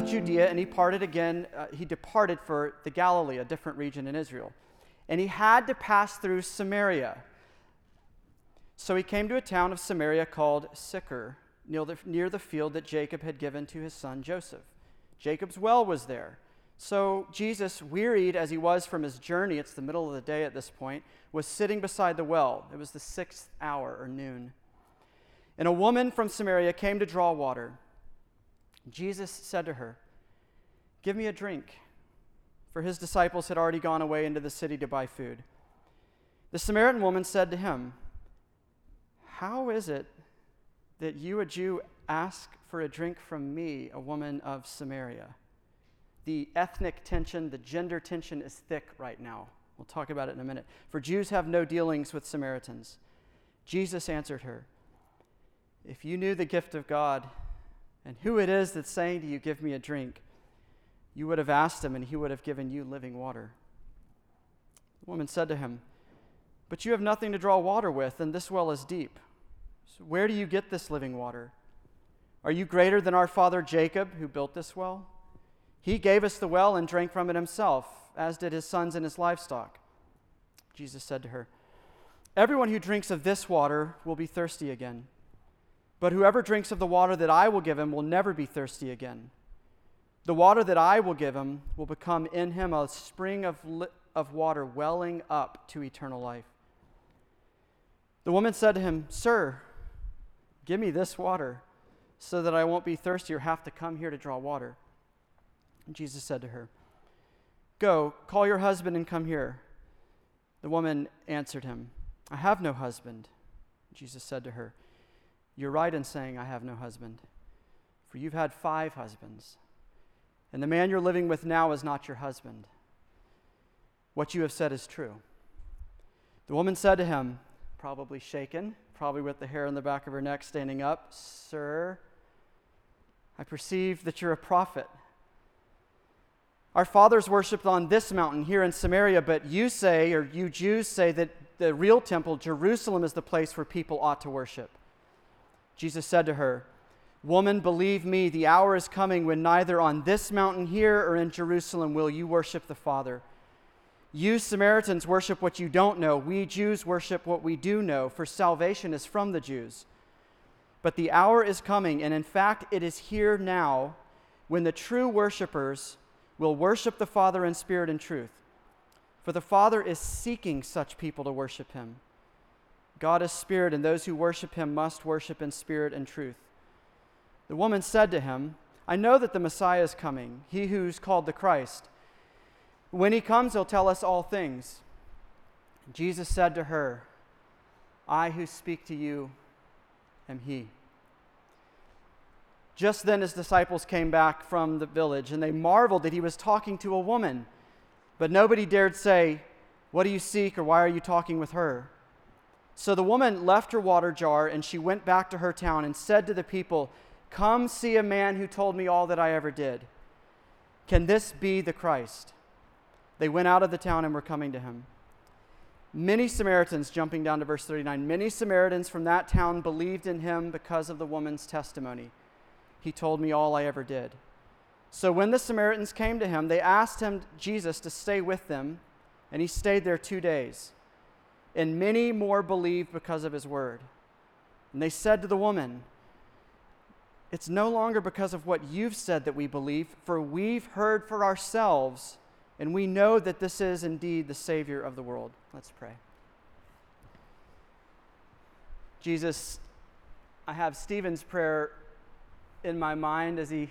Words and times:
left 0.00 0.12
Judea 0.12 0.48
and 0.48 0.58
he 0.58 0.66
parted 0.66 1.02
again. 1.02 1.46
Uh, 1.56 1.66
he 1.72 1.84
departed 1.84 2.38
for 2.40 2.74
the 2.84 2.90
Galilee, 2.90 3.38
a 3.38 3.44
different 3.44 3.76
region 3.78 4.06
in 4.06 4.16
Israel. 4.16 4.52
And 5.08 5.20
he 5.20 5.26
had 5.26 5.66
to 5.66 5.74
pass 5.74 6.16
through 6.16 6.42
Samaria. 6.42 7.18
So 8.76 8.96
he 8.96 9.02
came 9.02 9.28
to 9.28 9.36
a 9.36 9.40
town 9.40 9.72
of 9.72 9.80
Samaria 9.80 10.26
called 10.26 10.68
Sychar, 10.72 11.36
near 11.68 11.84
the, 11.84 11.98
near 12.04 12.30
the 12.30 12.38
field 12.38 12.72
that 12.72 12.84
Jacob 12.84 13.22
had 13.22 13.38
given 13.38 13.66
to 13.66 13.80
his 13.80 13.92
son 13.92 14.22
Joseph. 14.22 14.62
Jacob's 15.18 15.58
well 15.58 15.84
was 15.84 16.06
there. 16.06 16.38
So 16.78 17.26
Jesus, 17.30 17.82
wearied 17.82 18.36
as 18.36 18.48
he 18.48 18.56
was 18.56 18.86
from 18.86 19.02
his 19.02 19.18
journey, 19.18 19.58
it's 19.58 19.74
the 19.74 19.82
middle 19.82 20.08
of 20.08 20.14
the 20.14 20.22
day 20.22 20.44
at 20.44 20.54
this 20.54 20.70
point, 20.70 21.04
was 21.30 21.46
sitting 21.46 21.80
beside 21.80 22.16
the 22.16 22.24
well. 22.24 22.66
It 22.72 22.78
was 22.78 22.92
the 22.92 22.98
sixth 22.98 23.50
hour 23.60 23.98
or 24.00 24.08
noon. 24.08 24.54
And 25.58 25.68
a 25.68 25.72
woman 25.72 26.10
from 26.10 26.30
Samaria 26.30 26.72
came 26.72 26.98
to 27.00 27.06
draw 27.06 27.32
water. 27.32 27.74
Jesus 28.88 29.30
said 29.30 29.66
to 29.66 29.74
her, 29.74 29.98
Give 31.02 31.16
me 31.16 31.26
a 31.26 31.32
drink. 31.32 31.78
For 32.72 32.82
his 32.82 32.98
disciples 32.98 33.48
had 33.48 33.58
already 33.58 33.80
gone 33.80 34.02
away 34.02 34.24
into 34.24 34.40
the 34.40 34.50
city 34.50 34.78
to 34.78 34.86
buy 34.86 35.06
food. 35.06 35.42
The 36.52 36.58
Samaritan 36.58 37.02
woman 37.02 37.24
said 37.24 37.50
to 37.50 37.56
him, 37.56 37.94
How 39.24 39.70
is 39.70 39.88
it 39.88 40.06
that 41.00 41.16
you, 41.16 41.40
a 41.40 41.46
Jew, 41.46 41.80
ask 42.08 42.50
for 42.68 42.80
a 42.80 42.88
drink 42.88 43.18
from 43.18 43.54
me, 43.54 43.90
a 43.92 44.00
woman 44.00 44.40
of 44.42 44.66
Samaria? 44.66 45.34
The 46.26 46.48
ethnic 46.54 47.02
tension, 47.02 47.50
the 47.50 47.58
gender 47.58 47.98
tension 47.98 48.42
is 48.42 48.54
thick 48.68 48.88
right 48.98 49.18
now. 49.18 49.48
We'll 49.78 49.86
talk 49.86 50.10
about 50.10 50.28
it 50.28 50.32
in 50.32 50.40
a 50.40 50.44
minute. 50.44 50.66
For 50.90 51.00
Jews 51.00 51.30
have 51.30 51.48
no 51.48 51.64
dealings 51.64 52.12
with 52.12 52.26
Samaritans. 52.26 52.98
Jesus 53.64 54.08
answered 54.08 54.42
her, 54.42 54.66
if 55.84 56.04
you 56.04 56.16
knew 56.16 56.34
the 56.34 56.44
gift 56.44 56.74
of 56.74 56.86
God 56.86 57.26
and 58.04 58.16
who 58.22 58.38
it 58.38 58.48
is 58.48 58.72
that's 58.72 58.90
saying 58.90 59.20
to 59.22 59.26
you, 59.26 59.38
Give 59.38 59.62
me 59.62 59.72
a 59.72 59.78
drink, 59.78 60.22
you 61.14 61.26
would 61.26 61.38
have 61.38 61.50
asked 61.50 61.84
him 61.84 61.94
and 61.94 62.04
he 62.04 62.16
would 62.16 62.30
have 62.30 62.42
given 62.42 62.70
you 62.70 62.84
living 62.84 63.18
water. 63.18 63.52
The 65.04 65.10
woman 65.10 65.28
said 65.28 65.48
to 65.48 65.56
him, 65.56 65.80
But 66.68 66.84
you 66.84 66.92
have 66.92 67.00
nothing 67.00 67.32
to 67.32 67.38
draw 67.38 67.58
water 67.58 67.90
with, 67.90 68.20
and 68.20 68.32
this 68.32 68.50
well 68.50 68.70
is 68.70 68.84
deep. 68.84 69.18
So 69.86 70.04
where 70.04 70.28
do 70.28 70.34
you 70.34 70.46
get 70.46 70.70
this 70.70 70.90
living 70.90 71.18
water? 71.18 71.52
Are 72.42 72.52
you 72.52 72.64
greater 72.64 73.00
than 73.00 73.14
our 73.14 73.28
father 73.28 73.60
Jacob, 73.60 74.14
who 74.18 74.28
built 74.28 74.54
this 74.54 74.74
well? 74.74 75.06
He 75.82 75.98
gave 75.98 76.24
us 76.24 76.38
the 76.38 76.48
well 76.48 76.76
and 76.76 76.86
drank 76.86 77.12
from 77.12 77.28
it 77.30 77.36
himself, 77.36 77.86
as 78.16 78.38
did 78.38 78.52
his 78.52 78.64
sons 78.64 78.94
and 78.94 79.04
his 79.04 79.18
livestock. 79.18 79.78
Jesus 80.74 81.04
said 81.04 81.22
to 81.22 81.28
her, 81.28 81.48
Everyone 82.36 82.68
who 82.68 82.78
drinks 82.78 83.10
of 83.10 83.24
this 83.24 83.48
water 83.48 83.96
will 84.04 84.16
be 84.16 84.26
thirsty 84.26 84.70
again. 84.70 85.06
But 86.00 86.12
whoever 86.12 86.40
drinks 86.40 86.72
of 86.72 86.78
the 86.78 86.86
water 86.86 87.14
that 87.14 87.30
I 87.30 87.48
will 87.48 87.60
give 87.60 87.78
him 87.78 87.92
will 87.92 88.02
never 88.02 88.32
be 88.32 88.46
thirsty 88.46 88.90
again. 88.90 89.30
The 90.24 90.34
water 90.34 90.64
that 90.64 90.78
I 90.78 91.00
will 91.00 91.14
give 91.14 91.36
him 91.36 91.62
will 91.76 91.86
become 91.86 92.26
in 92.32 92.52
him 92.52 92.72
a 92.72 92.88
spring 92.88 93.44
of, 93.44 93.56
li- 93.64 93.86
of 94.16 94.32
water 94.32 94.64
welling 94.64 95.22
up 95.28 95.68
to 95.68 95.82
eternal 95.82 96.20
life. 96.20 96.46
The 98.24 98.32
woman 98.32 98.54
said 98.54 98.74
to 98.74 98.80
him, 98.80 99.06
Sir, 99.08 99.60
give 100.64 100.80
me 100.80 100.90
this 100.90 101.18
water 101.18 101.62
so 102.18 102.42
that 102.42 102.54
I 102.54 102.64
won't 102.64 102.84
be 102.84 102.96
thirsty 102.96 103.34
or 103.34 103.40
have 103.40 103.62
to 103.64 103.70
come 103.70 103.96
here 103.96 104.10
to 104.10 104.18
draw 104.18 104.38
water. 104.38 104.76
And 105.86 105.94
Jesus 105.94 106.22
said 106.22 106.40
to 106.42 106.48
her, 106.48 106.68
Go, 107.78 108.14
call 108.26 108.46
your 108.46 108.58
husband 108.58 108.94
and 108.94 109.06
come 109.06 109.24
here. 109.24 109.60
The 110.60 110.68
woman 110.68 111.08
answered 111.26 111.64
him, 111.64 111.90
I 112.30 112.36
have 112.36 112.60
no 112.60 112.74
husband. 112.74 113.28
Jesus 113.94 114.22
said 114.22 114.44
to 114.44 114.52
her, 114.52 114.74
you're 115.60 115.70
right 115.70 115.94
in 115.94 116.04
saying, 116.04 116.38
I 116.38 116.44
have 116.44 116.64
no 116.64 116.74
husband, 116.74 117.18
for 118.08 118.18
you've 118.18 118.32
had 118.32 118.52
five 118.52 118.94
husbands, 118.94 119.58
and 120.52 120.62
the 120.62 120.66
man 120.66 120.90
you're 120.90 121.00
living 121.00 121.28
with 121.28 121.44
now 121.44 121.72
is 121.72 121.84
not 121.84 122.08
your 122.08 122.16
husband. 122.16 122.66
What 124.14 124.34
you 124.34 124.42
have 124.42 124.52
said 124.52 124.72
is 124.72 124.86
true. 124.86 125.14
The 126.46 126.54
woman 126.54 126.74
said 126.74 126.96
to 126.96 127.04
him, 127.04 127.38
probably 127.78 128.18
shaken, 128.18 128.74
probably 128.94 129.22
with 129.22 129.38
the 129.38 129.46
hair 129.46 129.66
on 129.66 129.74
the 129.74 129.82
back 129.82 130.06
of 130.06 130.12
her 130.12 130.20
neck 130.20 130.42
standing 130.42 130.82
up, 130.82 131.08
Sir, 131.10 131.98
I 133.38 133.44
perceive 133.44 134.04
that 134.04 134.20
you're 134.20 134.32
a 134.32 134.36
prophet. 134.36 134.86
Our 136.74 136.84
fathers 136.84 137.28
worshiped 137.28 137.66
on 137.66 137.88
this 137.88 138.12
mountain 138.12 138.44
here 138.44 138.62
in 138.62 138.72
Samaria, 138.72 139.22
but 139.22 139.46
you 139.46 139.68
say, 139.68 140.12
or 140.12 140.28
you 140.32 140.48
Jews 140.48 140.88
say, 140.88 141.12
that 141.12 141.30
the 141.58 141.74
real 141.74 142.00
temple, 142.00 142.36
Jerusalem, 142.36 143.04
is 143.04 143.12
the 143.12 143.22
place 143.22 143.56
where 143.56 143.64
people 143.64 144.00
ought 144.00 144.20
to 144.22 144.30
worship. 144.30 144.70
Jesus 145.80 146.04
said 146.04 146.26
to 146.26 146.34
her, 146.34 146.66
Woman, 147.24 147.60
believe 147.60 148.04
me, 148.04 148.28
the 148.28 148.46
hour 148.46 148.76
is 148.76 148.86
coming 148.86 149.24
when 149.24 149.40
neither 149.40 149.80
on 149.80 150.02
this 150.02 150.30
mountain 150.30 150.66
here 150.66 150.98
or 150.98 151.16
in 151.16 151.30
Jerusalem 151.30 151.94
will 151.94 152.10
you 152.10 152.26
worship 152.26 152.66
the 152.66 152.74
Father. 152.74 153.22
You 154.12 154.38
Samaritans 154.38 155.06
worship 155.06 155.40
what 155.40 155.58
you 155.58 155.70
don't 155.70 155.98
know. 155.98 156.18
We 156.18 156.44
Jews 156.44 156.84
worship 156.84 157.24
what 157.24 157.42
we 157.42 157.56
do 157.56 157.80
know, 157.80 158.10
for 158.10 158.26
salvation 158.26 158.92
is 158.92 159.06
from 159.06 159.32
the 159.32 159.40
Jews. 159.40 159.86
But 160.82 160.96
the 160.96 161.10
hour 161.12 161.42
is 161.42 161.62
coming, 161.62 162.02
and 162.02 162.12
in 162.12 162.24
fact, 162.24 162.66
it 162.70 162.82
is 162.82 162.98
here 162.98 163.38
now, 163.38 163.96
when 164.48 164.64
the 164.64 164.72
true 164.72 165.08
worshipers 165.08 165.96
will 166.36 166.54
worship 166.54 166.98
the 166.98 167.06
Father 167.06 167.46
in 167.46 167.54
spirit 167.54 167.88
and 167.88 167.98
truth. 167.98 168.44
For 169.22 169.32
the 169.32 169.40
Father 169.40 169.80
is 169.80 169.98
seeking 169.98 170.62
such 170.62 170.98
people 170.98 171.24
to 171.24 171.32
worship 171.32 171.72
him. 171.72 171.96
God 173.00 173.22
is 173.22 173.32
spirit, 173.32 173.74
and 173.74 173.84
those 173.84 174.04
who 174.04 174.14
worship 174.14 174.54
him 174.54 174.74
must 174.74 175.04
worship 175.04 175.40
in 175.42 175.50
spirit 175.50 175.92
and 175.92 176.06
truth. 176.06 176.36
The 177.48 177.56
woman 177.56 177.82
said 177.82 178.10
to 178.12 178.20
him, 178.20 178.54
I 178.86 178.96
know 178.96 179.18
that 179.18 179.32
the 179.32 179.40
Messiah 179.40 179.82
is 179.82 179.94
coming, 179.94 180.42
he 180.48 180.66
who's 180.66 180.98
called 180.98 181.26
the 181.26 181.32
Christ. 181.32 181.88
When 182.90 183.12
he 183.12 183.20
comes, 183.20 183.54
he'll 183.54 183.64
tell 183.64 183.88
us 183.88 184.02
all 184.02 184.22
things. 184.22 184.80
Jesus 185.92 186.28
said 186.28 186.54
to 186.54 186.64
her, 186.64 187.04
I 188.06 188.30
who 188.30 188.46
speak 188.46 188.84
to 188.86 188.94
you 188.94 189.30
am 190.28 190.40
he. 190.44 190.68
Just 192.76 193.04
then 193.04 193.20
his 193.20 193.32
disciples 193.32 193.84
came 193.84 194.10
back 194.10 194.42
from 194.42 194.78
the 194.78 194.86
village, 194.86 195.32
and 195.32 195.42
they 195.42 195.52
marveled 195.52 196.02
that 196.02 196.12
he 196.12 196.20
was 196.20 196.36
talking 196.36 196.78
to 196.78 196.94
a 196.94 197.00
woman. 197.00 197.46
But 198.18 198.30
nobody 198.30 198.66
dared 198.66 198.96
say, 198.96 199.42
What 199.90 200.04
do 200.04 200.10
you 200.10 200.18
seek, 200.18 200.58
or 200.58 200.64
why 200.64 200.82
are 200.82 200.88
you 200.88 201.00
talking 201.00 201.38
with 201.38 201.52
her? 201.52 201.90
So 202.80 202.94
the 202.94 203.02
woman 203.02 203.44
left 203.44 203.72
her 203.72 203.78
water 203.78 204.10
jar 204.10 204.46
and 204.46 204.64
she 204.64 204.78
went 204.78 205.04
back 205.04 205.28
to 205.28 205.36
her 205.36 205.52
town 205.52 205.84
and 205.84 205.94
said 205.94 206.26
to 206.26 206.32
the 206.32 206.42
people, 206.42 206.90
Come 207.28 207.68
see 207.68 207.96
a 207.96 208.02
man 208.02 208.36
who 208.36 208.46
told 208.46 208.74
me 208.74 208.88
all 208.88 209.06
that 209.08 209.18
I 209.18 209.32
ever 209.32 209.50
did. 209.50 209.82
Can 210.88 211.04
this 211.04 211.30
be 211.30 211.60
the 211.60 211.74
Christ? 211.74 212.32
They 213.18 213.28
went 213.28 213.48
out 213.48 213.62
of 213.62 213.70
the 213.70 213.76
town 213.76 214.06
and 214.06 214.14
were 214.14 214.22
coming 214.22 214.50
to 214.52 214.60
him. 214.60 214.86
Many 215.92 216.26
Samaritans, 216.26 216.88
jumping 216.88 217.22
down 217.22 217.40
to 217.40 217.44
verse 217.44 217.66
39, 217.66 218.06
many 218.06 218.30
Samaritans 218.30 218.88
from 218.88 219.04
that 219.04 219.28
town 219.28 219.60
believed 219.60 220.06
in 220.06 220.20
him 220.20 220.50
because 220.50 220.88
of 220.88 220.98
the 220.98 221.04
woman's 221.04 221.46
testimony. 221.46 222.10
He 222.80 222.92
told 222.92 223.20
me 223.20 223.30
all 223.30 223.56
I 223.56 223.64
ever 223.64 223.84
did. 223.84 224.12
So 224.90 225.12
when 225.12 225.32
the 225.32 225.38
Samaritans 225.38 225.92
came 225.92 226.18
to 226.18 226.26
him, 226.26 226.48
they 226.48 226.60
asked 226.60 227.00
him, 227.00 227.20
Jesus, 227.36 227.78
to 227.80 227.90
stay 227.90 228.22
with 228.22 228.48
them, 228.48 228.80
and 229.30 229.42
he 229.42 229.48
stayed 229.48 229.84
there 229.84 229.98
two 229.98 230.22
days 230.22 230.72
and 231.54 231.78
many 231.78 232.12
more 232.12 232.42
believed 232.42 232.92
because 232.92 233.24
of 233.24 233.32
his 233.32 233.46
word. 233.46 233.80
And 234.72 234.80
they 234.80 234.90
said 234.90 235.22
to 235.22 235.28
the 235.28 235.36
woman, 235.36 235.82
It's 237.32 237.48
no 237.48 237.68
longer 237.68 238.00
because 238.00 238.34
of 238.34 238.46
what 238.46 238.64
you've 238.64 238.94
said 238.94 239.24
that 239.24 239.34
we 239.34 239.46
believe, 239.46 239.88
for 240.04 240.20
we've 240.20 240.66
heard 240.66 241.06
for 241.08 241.24
ourselves, 241.24 242.18
and 242.58 242.72
we 242.72 242.86
know 242.86 243.18
that 243.18 243.40
this 243.40 243.60
is 243.60 243.82
indeed 243.82 244.28
the 244.28 244.34
Savior 244.34 244.80
of 244.80 244.96
the 244.96 245.02
world. 245.02 245.32
Let's 245.52 245.72
pray. 245.72 245.92
Jesus, 249.00 249.58
I 250.46 250.52
have 250.52 250.76
Stephen's 250.76 251.22
prayer 251.22 251.72
in 252.62 252.78
my 252.78 252.94
mind 252.94 253.38
as 253.38 253.48
he 253.48 253.70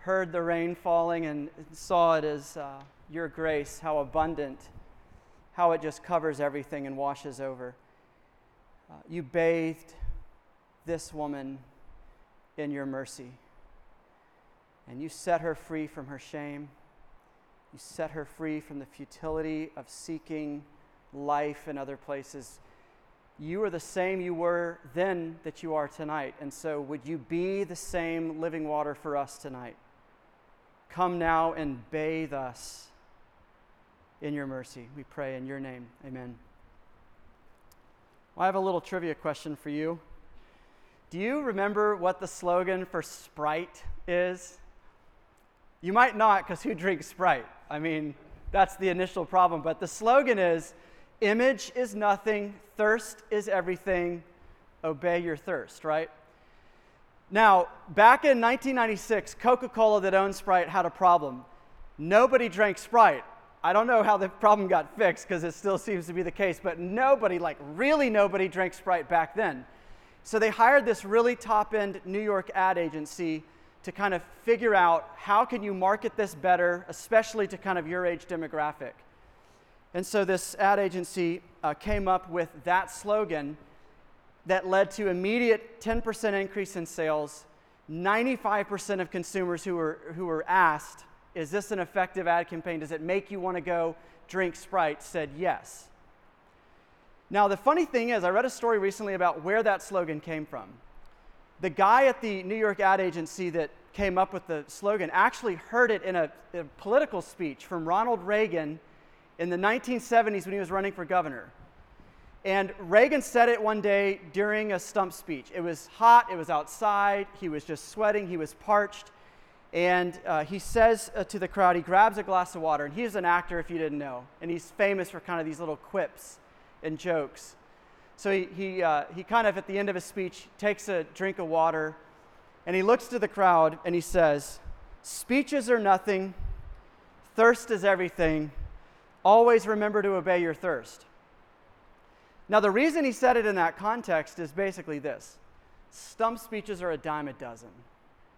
heard 0.00 0.32
the 0.32 0.42
rain 0.42 0.74
falling 0.74 1.26
and 1.26 1.48
saw 1.72 2.16
it 2.16 2.24
as 2.24 2.56
uh, 2.56 2.80
your 3.10 3.28
grace, 3.28 3.78
how 3.80 3.98
abundant 3.98 4.58
how 5.52 5.72
it 5.72 5.82
just 5.82 6.02
covers 6.02 6.40
everything 6.40 6.86
and 6.86 6.96
washes 6.96 7.40
over. 7.40 7.74
Uh, 8.90 8.94
you 9.08 9.22
bathed 9.22 9.92
this 10.86 11.12
woman 11.12 11.58
in 12.56 12.70
your 12.70 12.86
mercy, 12.86 13.30
and 14.88 15.00
you 15.00 15.08
set 15.08 15.40
her 15.40 15.54
free 15.54 15.86
from 15.86 16.06
her 16.06 16.18
shame. 16.18 16.68
You 17.72 17.78
set 17.78 18.10
her 18.10 18.24
free 18.24 18.60
from 18.60 18.78
the 18.78 18.86
futility 18.86 19.70
of 19.76 19.88
seeking 19.88 20.64
life 21.14 21.68
in 21.68 21.78
other 21.78 21.96
places. 21.96 22.60
You 23.38 23.62
are 23.64 23.70
the 23.70 23.80
same 23.80 24.20
you 24.20 24.34
were 24.34 24.78
then 24.94 25.38
that 25.44 25.62
you 25.62 25.74
are 25.74 25.88
tonight. 25.88 26.34
And 26.40 26.52
so, 26.52 26.80
would 26.80 27.00
you 27.04 27.18
be 27.18 27.64
the 27.64 27.76
same 27.76 28.40
living 28.40 28.68
water 28.68 28.94
for 28.94 29.16
us 29.16 29.38
tonight? 29.38 29.76
Come 30.90 31.18
now 31.18 31.54
and 31.54 31.90
bathe 31.90 32.34
us 32.34 32.88
in 34.22 34.32
your 34.32 34.46
mercy. 34.46 34.88
We 34.96 35.02
pray 35.02 35.36
in 35.36 35.46
your 35.46 35.60
name. 35.60 35.86
Amen. 36.06 36.36
Well, 38.34 38.44
I 38.44 38.46
have 38.46 38.54
a 38.54 38.60
little 38.60 38.80
trivia 38.80 39.14
question 39.14 39.56
for 39.56 39.68
you. 39.68 39.98
Do 41.10 41.18
you 41.18 41.42
remember 41.42 41.96
what 41.96 42.20
the 42.20 42.26
slogan 42.26 42.86
for 42.86 43.02
Sprite 43.02 43.82
is? 44.08 44.58
You 45.82 45.92
might 45.92 46.16
not, 46.16 46.46
because 46.46 46.62
who 46.62 46.74
drinks 46.74 47.08
Sprite? 47.08 47.44
I 47.68 47.78
mean, 47.78 48.14
that's 48.52 48.76
the 48.76 48.88
initial 48.88 49.26
problem. 49.26 49.60
But 49.60 49.80
the 49.80 49.88
slogan 49.88 50.38
is 50.38 50.72
image 51.20 51.72
is 51.74 51.94
nothing, 51.94 52.54
thirst 52.76 53.22
is 53.30 53.48
everything, 53.48 54.22
obey 54.84 55.18
your 55.18 55.36
thirst, 55.36 55.84
right? 55.84 56.10
Now, 57.30 57.68
back 57.88 58.24
in 58.24 58.40
1996, 58.40 59.34
Coca 59.34 59.68
Cola 59.68 60.00
that 60.02 60.14
owned 60.14 60.34
Sprite 60.34 60.68
had 60.68 60.86
a 60.86 60.90
problem. 60.90 61.44
Nobody 61.98 62.48
drank 62.48 62.78
Sprite. 62.78 63.24
I 63.64 63.72
don't 63.72 63.86
know 63.86 64.02
how 64.02 64.16
the 64.16 64.28
problem 64.28 64.66
got 64.66 64.96
fixed 64.96 65.28
because 65.28 65.44
it 65.44 65.54
still 65.54 65.78
seems 65.78 66.06
to 66.08 66.12
be 66.12 66.22
the 66.22 66.32
case, 66.32 66.60
but 66.62 66.78
nobody, 66.80 67.38
like 67.38 67.58
really 67.74 68.10
nobody, 68.10 68.48
drank 68.48 68.74
Sprite 68.74 69.08
back 69.08 69.36
then. 69.36 69.64
So 70.24 70.38
they 70.38 70.50
hired 70.50 70.84
this 70.84 71.04
really 71.04 71.36
top 71.36 71.72
end 71.74 72.00
New 72.04 72.20
York 72.20 72.50
ad 72.54 72.76
agency 72.76 73.44
to 73.84 73.92
kind 73.92 74.14
of 74.14 74.22
figure 74.42 74.74
out 74.74 75.10
how 75.16 75.44
can 75.44 75.62
you 75.62 75.74
market 75.74 76.16
this 76.16 76.34
better, 76.34 76.84
especially 76.88 77.46
to 77.48 77.56
kind 77.56 77.78
of 77.78 77.86
your 77.86 78.04
age 78.06 78.26
demographic. 78.26 78.92
And 79.94 80.06
so 80.06 80.24
this 80.24 80.54
ad 80.56 80.78
agency 80.78 81.42
uh, 81.62 81.74
came 81.74 82.08
up 82.08 82.30
with 82.30 82.48
that 82.64 82.90
slogan 82.90 83.56
that 84.46 84.66
led 84.66 84.90
to 84.92 85.08
immediate 85.08 85.80
10% 85.80 86.32
increase 86.40 86.76
in 86.76 86.86
sales. 86.86 87.44
95% 87.90 89.00
of 89.00 89.10
consumers 89.10 89.64
who 89.64 89.76
were, 89.76 89.98
who 90.14 90.26
were 90.26 90.44
asked, 90.48 91.04
is 91.34 91.50
this 91.50 91.70
an 91.70 91.78
effective 91.78 92.26
ad 92.26 92.48
campaign? 92.48 92.80
Does 92.80 92.92
it 92.92 93.00
make 93.00 93.30
you 93.30 93.40
want 93.40 93.56
to 93.56 93.60
go 93.60 93.96
drink 94.28 94.54
Sprite? 94.56 95.02
said 95.02 95.30
yes. 95.36 95.88
Now, 97.30 97.48
the 97.48 97.56
funny 97.56 97.86
thing 97.86 98.10
is, 98.10 98.24
I 98.24 98.30
read 98.30 98.44
a 98.44 98.50
story 98.50 98.78
recently 98.78 99.14
about 99.14 99.42
where 99.42 99.62
that 99.62 99.82
slogan 99.82 100.20
came 100.20 100.44
from 100.44 100.68
the 101.62 101.70
guy 101.70 102.06
at 102.06 102.20
the 102.20 102.42
New 102.42 102.56
York 102.56 102.80
ad 102.80 103.00
agency 103.00 103.48
that 103.50 103.70
came 103.92 104.18
up 104.18 104.32
with 104.32 104.46
the 104.48 104.64
slogan 104.66 105.08
actually 105.12 105.54
heard 105.54 105.90
it 105.90 106.02
in 106.02 106.16
a, 106.16 106.30
a, 106.54 106.64
political 106.76 107.22
speech 107.22 107.66
from 107.66 107.86
Ronald 107.86 108.20
Reagan 108.24 108.80
in 109.38 109.48
the 109.48 109.56
1970s 109.56 110.44
when 110.44 110.54
he 110.54 110.58
was 110.58 110.72
running 110.72 110.92
for 110.92 111.04
governor. 111.04 111.50
And 112.44 112.72
Reagan 112.80 113.22
said 113.22 113.48
it 113.48 113.62
one 113.62 113.80
day 113.80 114.20
during 114.32 114.72
a 114.72 114.78
stump 114.78 115.12
speech. 115.12 115.52
It 115.54 115.60
was 115.60 115.86
hot, 115.86 116.26
it 116.32 116.36
was 116.36 116.50
outside, 116.50 117.28
he 117.40 117.48
was 117.48 117.62
just 117.64 117.90
sweating, 117.90 118.26
he 118.26 118.36
was 118.36 118.54
parched. 118.54 119.12
And 119.72 120.18
uh, 120.26 120.44
he 120.44 120.58
says 120.58 121.10
uh, 121.16 121.24
to 121.24 121.38
the 121.38 121.48
crowd, 121.48 121.76
he 121.76 121.82
grabs 121.82 122.18
a 122.18 122.22
glass 122.22 122.54
of 122.54 122.62
water, 122.62 122.84
and 122.84 122.94
he's 122.94 123.16
an 123.16 123.24
actor 123.24 123.58
if 123.58 123.70
you 123.70 123.78
didn't 123.78 123.98
know. 123.98 124.26
And 124.40 124.50
he's 124.50 124.70
famous 124.72 125.10
for 125.10 125.20
kind 125.20 125.40
of 125.40 125.46
these 125.46 125.60
little 125.60 125.76
quips 125.76 126.38
and 126.82 126.98
jokes. 126.98 127.56
So 128.16 128.30
he, 128.30 128.48
he, 128.54 128.82
uh, 128.82 129.04
he 129.14 129.22
kind 129.22 129.46
of, 129.46 129.56
at 129.56 129.66
the 129.66 129.78
end 129.78 129.88
of 129.88 129.94
his 129.94 130.04
speech, 130.04 130.46
takes 130.58 130.88
a 130.88 131.04
drink 131.14 131.38
of 131.38 131.46
water 131.46 131.96
and 132.66 132.76
he 132.76 132.82
looks 132.82 133.08
to 133.08 133.18
the 133.18 133.28
crowd 133.28 133.78
and 133.84 133.94
he 133.94 134.00
says, 134.00 134.60
Speeches 135.02 135.68
are 135.68 135.78
nothing, 135.78 136.34
thirst 137.34 137.70
is 137.70 137.84
everything. 137.84 138.52
Always 139.24 139.66
remember 139.66 140.02
to 140.02 140.10
obey 140.10 140.40
your 140.40 140.54
thirst. 140.54 141.04
Now, 142.48 142.60
the 142.60 142.70
reason 142.70 143.04
he 143.04 143.12
said 143.12 143.36
it 143.36 143.46
in 143.46 143.54
that 143.54 143.76
context 143.76 144.38
is 144.38 144.52
basically 144.52 144.98
this 144.98 145.38
stump 145.90 146.38
speeches 146.38 146.80
are 146.82 146.92
a 146.92 146.96
dime 146.96 147.28
a 147.28 147.32
dozen. 147.32 147.68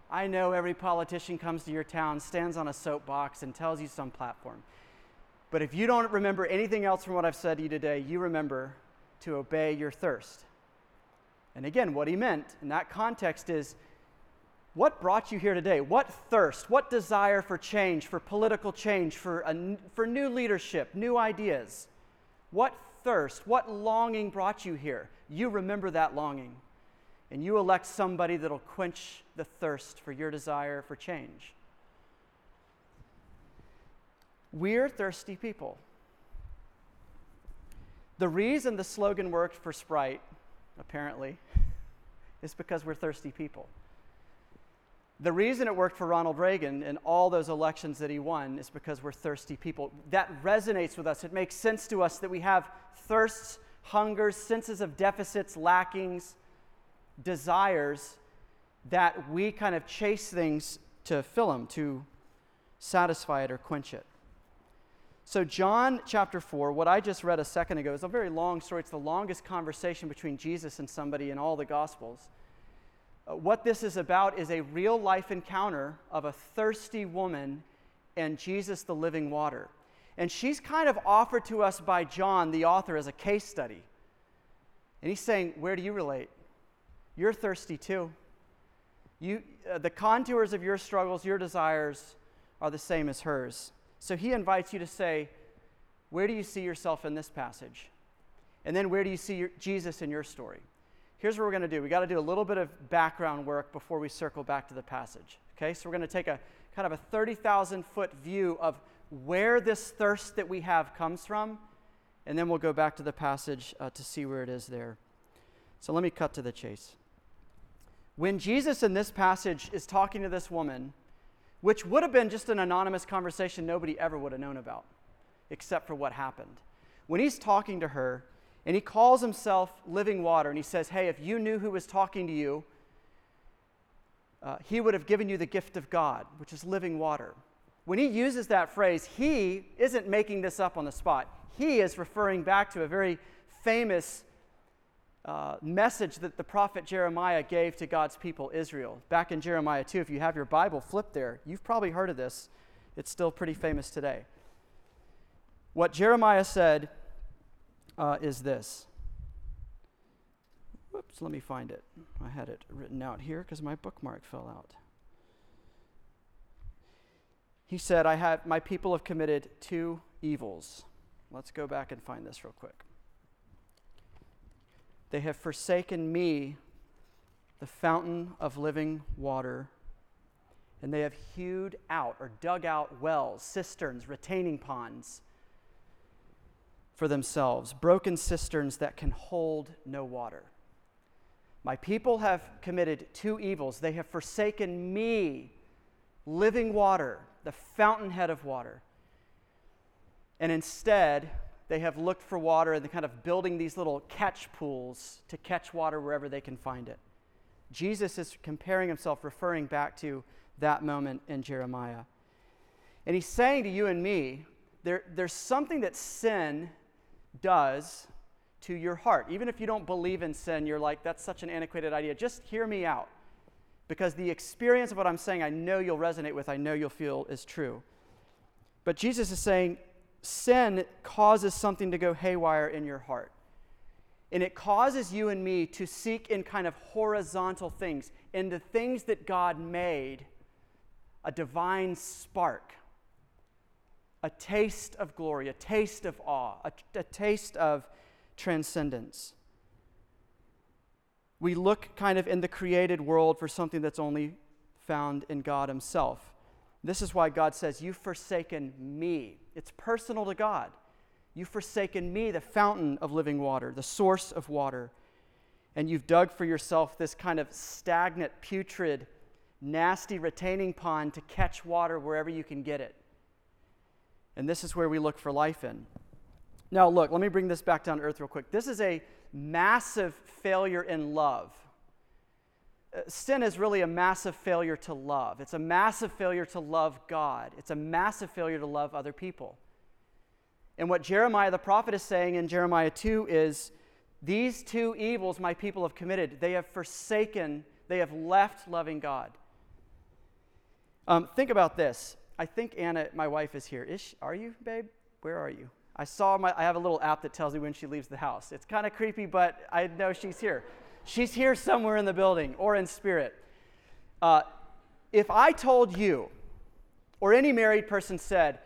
I 0.09 0.27
know 0.27 0.51
every 0.51 0.73
politician 0.73 1.37
comes 1.37 1.63
to 1.63 1.71
your 1.71 1.83
town, 1.83 2.19
stands 2.19 2.57
on 2.57 2.67
a 2.67 2.73
soapbox, 2.73 3.43
and 3.43 3.53
tells 3.53 3.81
you 3.81 3.87
some 3.87 4.11
platform. 4.11 4.63
But 5.51 5.61
if 5.61 5.73
you 5.73 5.87
don't 5.87 6.11
remember 6.11 6.45
anything 6.45 6.85
else 6.85 7.05
from 7.05 7.13
what 7.13 7.25
I've 7.25 7.35
said 7.35 7.57
to 7.57 7.63
you 7.63 7.69
today, 7.69 7.99
you 7.99 8.19
remember 8.19 8.73
to 9.21 9.35
obey 9.35 9.73
your 9.73 9.91
thirst. 9.91 10.43
And 11.55 11.65
again, 11.65 11.93
what 11.93 12.07
he 12.07 12.15
meant 12.15 12.45
in 12.61 12.69
that 12.69 12.89
context 12.89 13.49
is 13.49 13.75
what 14.73 14.99
brought 14.99 15.31
you 15.31 15.39
here 15.39 15.53
today? 15.53 15.79
What 15.79 16.11
thirst, 16.29 16.69
what 16.69 16.89
desire 16.89 17.41
for 17.41 17.57
change, 17.57 18.07
for 18.07 18.19
political 18.19 18.73
change, 18.73 19.15
for, 19.15 19.39
a, 19.41 19.77
for 19.93 20.05
new 20.05 20.27
leadership, 20.27 20.93
new 20.93 21.17
ideas? 21.17 21.87
What 22.51 22.75
thirst, 23.03 23.47
what 23.47 23.71
longing 23.71 24.29
brought 24.29 24.65
you 24.65 24.73
here? 24.73 25.09
You 25.29 25.47
remember 25.49 25.89
that 25.91 26.13
longing. 26.13 26.55
And 27.35 27.43
you 27.43 27.57
elect 27.57 27.85
somebody 27.85 28.37
that'll 28.37 28.59
quench 28.59 29.21
the 29.35 29.43
thirst 29.43 29.99
for 29.99 30.13
your 30.13 30.31
desire 30.31 30.81
for 30.81 30.95
change. 30.95 31.53
We're 34.53 34.87
thirsty 34.87 35.35
people. 35.35 35.77
The 38.19 38.29
reason 38.29 38.77
the 38.77 38.85
slogan 38.85 39.31
worked 39.31 39.57
for 39.57 39.73
Sprite, 39.73 40.21
apparently, 40.79 41.35
is 42.41 42.53
because 42.53 42.85
we're 42.85 42.93
thirsty 42.93 43.31
people. 43.31 43.67
The 45.19 45.33
reason 45.33 45.67
it 45.67 45.75
worked 45.75 45.97
for 45.97 46.07
Ronald 46.07 46.37
Reagan 46.39 46.83
and 46.83 46.97
all 47.03 47.29
those 47.29 47.49
elections 47.49 47.99
that 47.99 48.09
he 48.09 48.17
won 48.17 48.57
is 48.59 48.69
because 48.69 49.03
we're 49.03 49.11
thirsty 49.11 49.57
people. 49.57 49.91
That 50.09 50.31
resonates 50.41 50.95
with 50.95 51.05
us. 51.05 51.25
It 51.25 51.33
makes 51.33 51.53
sense 51.53 51.85
to 51.87 52.01
us 52.01 52.17
that 52.19 52.29
we 52.29 52.39
have 52.39 52.71
thirsts, 52.95 53.59
hungers, 53.81 54.37
senses 54.37 54.79
of 54.79 54.95
deficits, 54.95 55.57
lackings, 55.57 56.35
desires 57.23 58.17
that 58.89 59.29
we 59.29 59.51
kind 59.51 59.75
of 59.75 59.85
chase 59.87 60.29
things 60.29 60.79
to 61.05 61.23
fill 61.23 61.51
them, 61.51 61.67
to 61.67 62.03
satisfy 62.79 63.43
it 63.43 63.51
or 63.51 63.57
quench 63.57 63.93
it. 63.93 64.05
So, 65.27 65.43
John 65.43 66.01
chapter 66.05 66.39
4, 66.39 66.71
what 66.71 66.87
I 66.87 66.99
just 66.99 67.23
read 67.23 67.39
a 67.39 67.45
second 67.45 67.79
ago, 67.79 67.93
is 67.93 68.03
a 68.03 68.07
very 68.07 68.29
long 68.29 68.61
story. 68.61 68.81
It's 68.81 68.91
the 68.91 68.99
longest 68.99 69.43
conversation 69.43 70.07
between 70.07 70.37
Jesus 70.37 70.77
and 70.77 70.87
somebody 70.87 71.31
in 71.31 71.39
all 71.39 71.55
the 71.55 71.65
Gospels. 71.65 72.19
Uh, 73.27 73.35
what 73.35 73.63
this 73.63 73.81
is 73.81 73.97
about 73.97 74.37
is 74.37 74.51
a 74.51 74.61
real 74.61 75.01
life 75.01 75.31
encounter 75.31 75.95
of 76.11 76.25
a 76.25 76.31
thirsty 76.31 77.05
woman 77.05 77.63
and 78.15 78.37
Jesus, 78.37 78.83
the 78.83 78.93
living 78.93 79.31
water. 79.31 79.67
And 80.17 80.31
she's 80.31 80.59
kind 80.59 80.87
of 80.87 80.99
offered 81.07 81.43
to 81.45 81.63
us 81.63 81.79
by 81.79 82.03
John, 82.03 82.51
the 82.51 82.65
author, 82.65 82.95
as 82.95 83.07
a 83.07 83.11
case 83.11 83.45
study. 83.45 83.81
And 85.01 85.09
he's 85.09 85.19
saying, 85.19 85.53
Where 85.59 85.75
do 85.75 85.81
you 85.81 85.91
relate? 85.91 86.29
You're 87.15 87.33
thirsty 87.33 87.77
too. 87.77 88.11
You, 89.19 89.41
uh, 89.71 89.77
the 89.77 89.89
contours 89.89 90.53
of 90.53 90.63
your 90.63 90.77
struggles, 90.77 91.25
your 91.25 91.37
desires, 91.37 92.15
are 92.61 92.69
the 92.69 92.77
same 92.77 93.09
as 93.09 93.21
hers. 93.21 93.71
So 93.99 94.15
he 94.15 94.33
invites 94.33 94.73
you 94.73 94.79
to 94.79 94.87
say, 94.87 95.29
Where 96.09 96.27
do 96.27 96.33
you 96.33 96.43
see 96.43 96.61
yourself 96.61 97.05
in 97.05 97.15
this 97.15 97.29
passage? 97.29 97.89
And 98.65 98.75
then 98.75 98.89
where 98.89 99.03
do 99.03 99.09
you 99.09 99.17
see 99.17 99.35
your, 99.35 99.51
Jesus 99.59 100.01
in 100.01 100.09
your 100.09 100.23
story? 100.23 100.59
Here's 101.19 101.37
what 101.37 101.45
we're 101.45 101.51
going 101.51 101.61
to 101.61 101.67
do. 101.67 101.81
We 101.81 101.89
got 101.89 102.01
to 102.01 102.07
do 102.07 102.19
a 102.19 102.21
little 102.21 102.45
bit 102.45 102.57
of 102.57 102.89
background 102.89 103.45
work 103.45 103.71
before 103.71 103.99
we 103.99 104.09
circle 104.09 104.43
back 104.43 104.67
to 104.67 104.73
the 104.73 104.83
passage. 104.83 105.39
Okay, 105.55 105.73
so 105.73 105.87
we're 105.87 105.95
going 105.95 106.07
to 106.07 106.11
take 106.11 106.27
a 106.27 106.39
kind 106.75 106.85
of 106.85 106.91
a 106.91 106.97
30,000 106.97 107.85
foot 107.85 108.11
view 108.23 108.57
of 108.59 108.79
where 109.23 109.61
this 109.61 109.91
thirst 109.91 110.35
that 110.35 110.49
we 110.49 110.61
have 110.61 110.93
comes 110.95 111.25
from, 111.25 111.57
and 112.25 112.37
then 112.37 112.49
we'll 112.49 112.57
go 112.57 112.73
back 112.73 112.95
to 112.97 113.03
the 113.03 113.13
passage 113.13 113.73
uh, 113.79 113.89
to 113.91 114.03
see 114.03 114.25
where 114.25 114.43
it 114.43 114.49
is 114.49 114.67
there. 114.67 114.97
So 115.79 115.93
let 115.93 116.03
me 116.03 116.09
cut 116.09 116.33
to 116.33 116.41
the 116.41 116.51
chase. 116.51 116.95
When 118.17 118.39
Jesus 118.39 118.81
in 118.81 118.93
this 118.93 119.11
passage 119.11 119.69
is 119.73 119.85
talking 119.85 120.23
to 120.23 120.29
this 120.29 120.49
woman, 120.49 120.93
which 121.61 121.85
would 121.85 122.03
have 122.03 122.13
been 122.13 122.29
just 122.29 122.49
an 122.49 122.59
anonymous 122.59 123.05
conversation 123.05 123.65
nobody 123.65 123.99
ever 123.99 124.17
would 124.17 124.31
have 124.31 124.41
known 124.41 124.57
about, 124.57 124.85
except 125.49 125.87
for 125.87 125.95
what 125.95 126.13
happened. 126.13 126.57
When 127.07 127.19
he's 127.19 127.37
talking 127.37 127.79
to 127.81 127.89
her, 127.89 128.23
and 128.65 128.73
he 128.75 128.81
calls 128.81 129.21
himself 129.21 129.71
living 129.87 130.23
water, 130.23 130.49
and 130.49 130.57
he 130.57 130.63
says, 130.63 130.89
Hey, 130.89 131.07
if 131.07 131.19
you 131.19 131.39
knew 131.39 131.59
who 131.59 131.71
was 131.71 131.85
talking 131.85 132.25
to 132.27 132.33
you, 132.33 132.63
uh, 134.41 134.57
he 134.63 134.79
would 134.79 134.93
have 134.93 135.05
given 135.05 135.27
you 135.27 135.37
the 135.37 135.45
gift 135.45 135.75
of 135.75 135.89
God, 135.89 136.25
which 136.37 136.53
is 136.53 136.63
living 136.63 136.99
water. 136.99 137.33
When 137.85 137.99
he 137.99 138.07
uses 138.07 138.47
that 138.47 138.73
phrase, 138.73 139.09
he 139.17 139.65
isn't 139.77 140.07
making 140.07 140.41
this 140.41 140.59
up 140.59 140.77
on 140.77 140.85
the 140.85 140.91
spot. 140.91 141.27
He 141.57 141.79
is 141.79 141.97
referring 141.97 142.43
back 142.43 142.71
to 142.73 142.83
a 142.83 142.87
very 142.87 143.17
famous 143.63 144.23
uh, 145.25 145.55
message 145.61 146.19
that 146.19 146.37
the 146.37 146.43
prophet 146.43 146.85
Jeremiah 146.85 147.41
gave 147.41 147.75
to 147.77 147.87
God's 147.87 148.15
people, 148.15 148.51
Israel. 148.53 149.01
Back 149.09 149.31
in 149.31 149.41
Jeremiah 149.41 149.83
2, 149.83 149.99
if 149.99 150.09
you 150.09 150.19
have 150.19 150.35
your 150.35 150.45
Bible 150.45 150.79
flipped 150.79 151.13
there, 151.13 151.39
you've 151.45 151.63
probably 151.63 151.91
heard 151.91 152.09
of 152.09 152.17
this. 152.17 152.49
It's 152.95 153.09
still 153.09 153.31
pretty 153.31 153.55
famous 153.55 153.89
today. 153.89 154.25
What 155.73 155.91
Jeremiah 155.91 156.43
said 156.43 156.89
uh, 157.97 158.17
is 158.21 158.43
this. 158.43 158.85
Whoops, 160.91 161.21
let 161.21 161.31
me 161.31 161.39
find 161.39 161.71
it. 161.71 161.83
I 162.23 162.29
had 162.29 162.47
it 162.47 162.63
written 162.69 163.01
out 163.01 163.21
here 163.21 163.41
because 163.41 163.61
my 163.61 163.75
bookmark 163.75 164.23
fell 164.23 164.47
out. 164.47 164.75
He 167.65 167.77
said, 167.77 168.05
I 168.05 168.15
have, 168.15 168.45
My 168.45 168.59
people 168.59 168.93
have 168.93 169.03
committed 169.03 169.49
two 169.59 170.01
evils. 170.21 170.85
Let's 171.31 171.51
go 171.51 171.67
back 171.67 171.91
and 171.91 172.01
find 172.01 172.25
this 172.25 172.43
real 172.43 172.53
quick. 172.57 172.85
They 175.15 175.21
have 175.21 175.37
forsaken 175.37 176.11
me, 176.11 176.57
the 177.61 177.65
fountain 177.65 178.33
of 178.37 178.57
living 178.57 179.01
water, 179.15 179.69
and 180.81 180.93
they 180.93 180.99
have 180.99 181.13
hewed 181.37 181.77
out 181.89 182.17
or 182.19 182.31
dug 182.41 182.65
out 182.65 183.01
wells, 183.01 183.41
cisterns, 183.41 184.09
retaining 184.09 184.57
ponds 184.57 185.21
for 186.95 187.07
themselves, 187.07 187.71
broken 187.71 188.17
cisterns 188.17 188.75
that 188.79 188.97
can 188.97 189.11
hold 189.11 189.71
no 189.85 190.03
water. 190.03 190.43
My 191.63 191.77
people 191.77 192.17
have 192.17 192.41
committed 192.61 193.07
two 193.13 193.39
evils. 193.39 193.79
They 193.79 193.93
have 193.93 194.07
forsaken 194.07 194.93
me, 194.93 195.53
living 196.25 196.73
water. 196.73 197.21
the 197.45 197.53
fountainhead 197.53 198.29
of 198.29 198.43
water. 198.43 198.81
And 200.41 200.51
instead, 200.51 201.29
they 201.67 201.79
have 201.79 201.97
looked 201.97 202.21
for 202.21 202.37
water 202.37 202.73
and 202.73 202.83
they're 202.83 202.89
kind 202.89 203.05
of 203.05 203.23
building 203.23 203.57
these 203.57 203.77
little 203.77 204.01
catch 204.01 204.51
pools 204.53 205.21
to 205.27 205.37
catch 205.37 205.73
water 205.73 205.99
wherever 205.99 206.29
they 206.29 206.41
can 206.41 206.57
find 206.57 206.89
it. 206.89 206.99
Jesus 207.71 208.17
is 208.17 208.37
comparing 208.43 208.87
himself, 208.87 209.23
referring 209.23 209.65
back 209.65 209.97
to 209.97 210.23
that 210.59 210.83
moment 210.83 211.21
in 211.27 211.41
Jeremiah. 211.41 212.03
And 213.05 213.15
he's 213.15 213.25
saying 213.25 213.63
to 213.63 213.69
you 213.69 213.87
and 213.87 214.01
me, 214.01 214.45
there, 214.83 215.03
there's 215.15 215.33
something 215.33 215.81
that 215.81 215.95
sin 215.95 216.69
does 217.41 218.07
to 218.61 218.73
your 218.73 218.95
heart. 218.95 219.27
Even 219.29 219.49
if 219.49 219.59
you 219.59 219.67
don't 219.67 219.85
believe 219.85 220.23
in 220.23 220.33
sin, 220.33 220.65
you're 220.65 220.79
like, 220.79 221.03
that's 221.03 221.23
such 221.23 221.43
an 221.43 221.49
antiquated 221.49 221.93
idea. 221.93 222.15
Just 222.15 222.43
hear 222.43 222.65
me 222.65 222.85
out. 222.85 223.09
Because 223.87 224.13
the 224.15 224.29
experience 224.29 224.91
of 224.91 224.97
what 224.97 225.05
I'm 225.05 225.17
saying, 225.17 225.43
I 225.43 225.49
know 225.49 225.79
you'll 225.79 225.97
resonate 225.97 226.33
with, 226.33 226.49
I 226.49 226.57
know 226.57 226.73
you'll 226.73 226.89
feel 226.89 227.25
is 227.29 227.45
true. 227.45 227.83
But 228.83 228.95
Jesus 228.95 229.31
is 229.31 229.39
saying, 229.39 229.77
sin 230.25 230.85
causes 231.03 231.53
something 231.53 231.91
to 231.91 231.97
go 231.97 232.13
haywire 232.13 232.67
in 232.67 232.85
your 232.85 232.99
heart. 232.99 233.31
And 234.31 234.41
it 234.43 234.55
causes 234.55 235.13
you 235.13 235.29
and 235.29 235.43
me 235.43 235.65
to 235.67 235.85
seek 235.85 236.29
in 236.29 236.43
kind 236.43 236.67
of 236.67 236.73
horizontal 236.75 237.69
things, 237.69 238.11
in 238.33 238.49
the 238.49 238.59
things 238.59 239.03
that 239.03 239.25
God 239.25 239.59
made, 239.59 240.25
a 241.23 241.31
divine 241.31 241.95
spark, 241.95 242.73
a 244.23 244.29
taste 244.29 244.95
of 244.95 245.15
glory, 245.15 245.47
a 245.47 245.53
taste 245.53 246.05
of 246.05 246.19
awe, 246.25 246.55
a, 246.65 246.71
a 246.95 247.03
taste 247.03 247.55
of 247.57 247.87
transcendence. 248.35 249.33
We 251.39 251.55
look 251.55 251.89
kind 251.95 252.17
of 252.17 252.27
in 252.27 252.41
the 252.41 252.47
created 252.47 252.99
world 252.99 253.37
for 253.37 253.47
something 253.47 253.81
that's 253.81 253.99
only 253.99 254.33
found 254.87 255.25
in 255.29 255.41
God 255.41 255.69
Himself. 255.69 256.34
This 256.85 257.01
is 257.01 257.15
why 257.15 257.29
God 257.29 257.55
says, 257.55 257.81
You've 257.81 257.97
forsaken 257.97 258.73
me. 258.79 259.39
It's 259.55 259.71
personal 259.75 260.23
to 260.25 260.35
God. 260.35 260.69
You've 261.33 261.49
forsaken 261.49 262.13
me, 262.13 262.29
the 262.29 262.39
fountain 262.39 262.99
of 263.01 263.11
living 263.11 263.41
water, 263.41 263.73
the 263.75 263.83
source 263.83 264.31
of 264.31 264.47
water. 264.49 264.91
And 265.75 265.89
you've 265.89 266.07
dug 266.07 266.31
for 266.31 266.45
yourself 266.45 266.97
this 266.97 267.15
kind 267.15 267.39
of 267.39 267.51
stagnant, 267.51 268.31
putrid, 268.39 269.07
nasty 269.59 270.19
retaining 270.19 270.73
pond 270.73 271.15
to 271.15 271.21
catch 271.21 271.65
water 271.65 271.99
wherever 271.99 272.29
you 272.29 272.43
can 272.43 272.61
get 272.61 272.79
it. 272.79 272.95
And 274.37 274.47
this 274.47 274.63
is 274.63 274.75
where 274.75 274.87
we 274.87 274.99
look 274.99 275.17
for 275.17 275.31
life 275.31 275.63
in. 275.63 275.87
Now, 276.69 276.87
look, 276.87 277.11
let 277.11 277.19
me 277.19 277.29
bring 277.29 277.47
this 277.47 277.61
back 277.63 277.83
down 277.83 277.97
to 277.97 278.03
earth 278.03 278.19
real 278.19 278.27
quick. 278.27 278.51
This 278.51 278.67
is 278.67 278.79
a 278.79 279.01
massive 279.33 280.13
failure 280.43 280.83
in 280.83 281.15
love. 281.15 281.51
Uh, 282.95 283.01
sin 283.07 283.43
is 283.43 283.59
really 283.59 283.81
a 283.81 283.87
massive 283.87 284.35
failure 284.35 284.77
to 284.77 284.93
love. 284.93 285.41
It's 285.41 285.53
a 285.53 285.59
massive 285.59 286.11
failure 286.13 286.45
to 286.47 286.59
love 286.59 286.99
God. 287.07 287.51
It's 287.57 287.71
a 287.71 287.75
massive 287.75 288.29
failure 288.31 288.59
to 288.59 288.65
love 288.65 288.95
other 288.95 289.11
people. 289.11 289.57
And 290.77 290.89
what 290.89 291.01
Jeremiah 291.01 291.51
the 291.51 291.57
prophet 291.57 291.93
is 291.93 292.03
saying 292.03 292.35
in 292.35 292.47
Jeremiah 292.47 292.89
2 292.89 293.27
is 293.29 293.71
these 294.21 294.63
two 294.63 294.95
evils 294.97 295.39
my 295.39 295.53
people 295.53 295.83
have 295.83 295.95
committed. 295.95 296.37
They 296.39 296.53
have 296.53 296.67
forsaken, 296.67 297.65
they 297.87 297.99
have 297.99 298.13
left 298.13 298.67
loving 298.67 298.99
God. 298.99 299.31
Um, 301.07 301.29
think 301.35 301.49
about 301.49 301.77
this. 301.77 302.17
I 302.37 302.45
think 302.45 302.75
Anna, 302.77 303.07
my 303.13 303.27
wife, 303.27 303.55
is 303.55 303.65
here. 303.65 303.83
Is 303.83 304.01
she, 304.01 304.15
are 304.21 304.35
you, 304.35 304.55
babe? 304.63 304.85
Where 305.21 305.37
are 305.37 305.49
you? 305.49 305.69
I 305.95 306.03
saw 306.03 306.37
my, 306.37 306.53
I 306.57 306.63
have 306.63 306.75
a 306.75 306.79
little 306.79 307.01
app 307.01 307.21
that 307.21 307.33
tells 307.33 307.53
me 307.53 307.59
when 307.59 307.71
she 307.71 307.87
leaves 307.87 308.07
the 308.07 308.17
house. 308.17 308.51
It's 308.51 308.65
kind 308.65 308.85
of 308.85 308.93
creepy, 308.93 309.25
but 309.25 309.61
I 309.71 309.87
know 309.87 310.11
she's 310.11 310.39
here. 310.39 310.63
She's 311.05 311.33
here 311.33 311.55
somewhere 311.55 311.97
in 311.97 312.05
the 312.05 312.13
building 312.13 312.55
or 312.57 312.75
in 312.75 312.87
spirit. 312.87 313.35
Uh, 314.21 314.41
if 315.13 315.29
I 315.29 315.51
told 315.51 315.97
you, 315.97 316.29
or 317.19 317.33
any 317.33 317.51
married 317.51 317.87
person 317.87 318.17
said, 318.17 318.59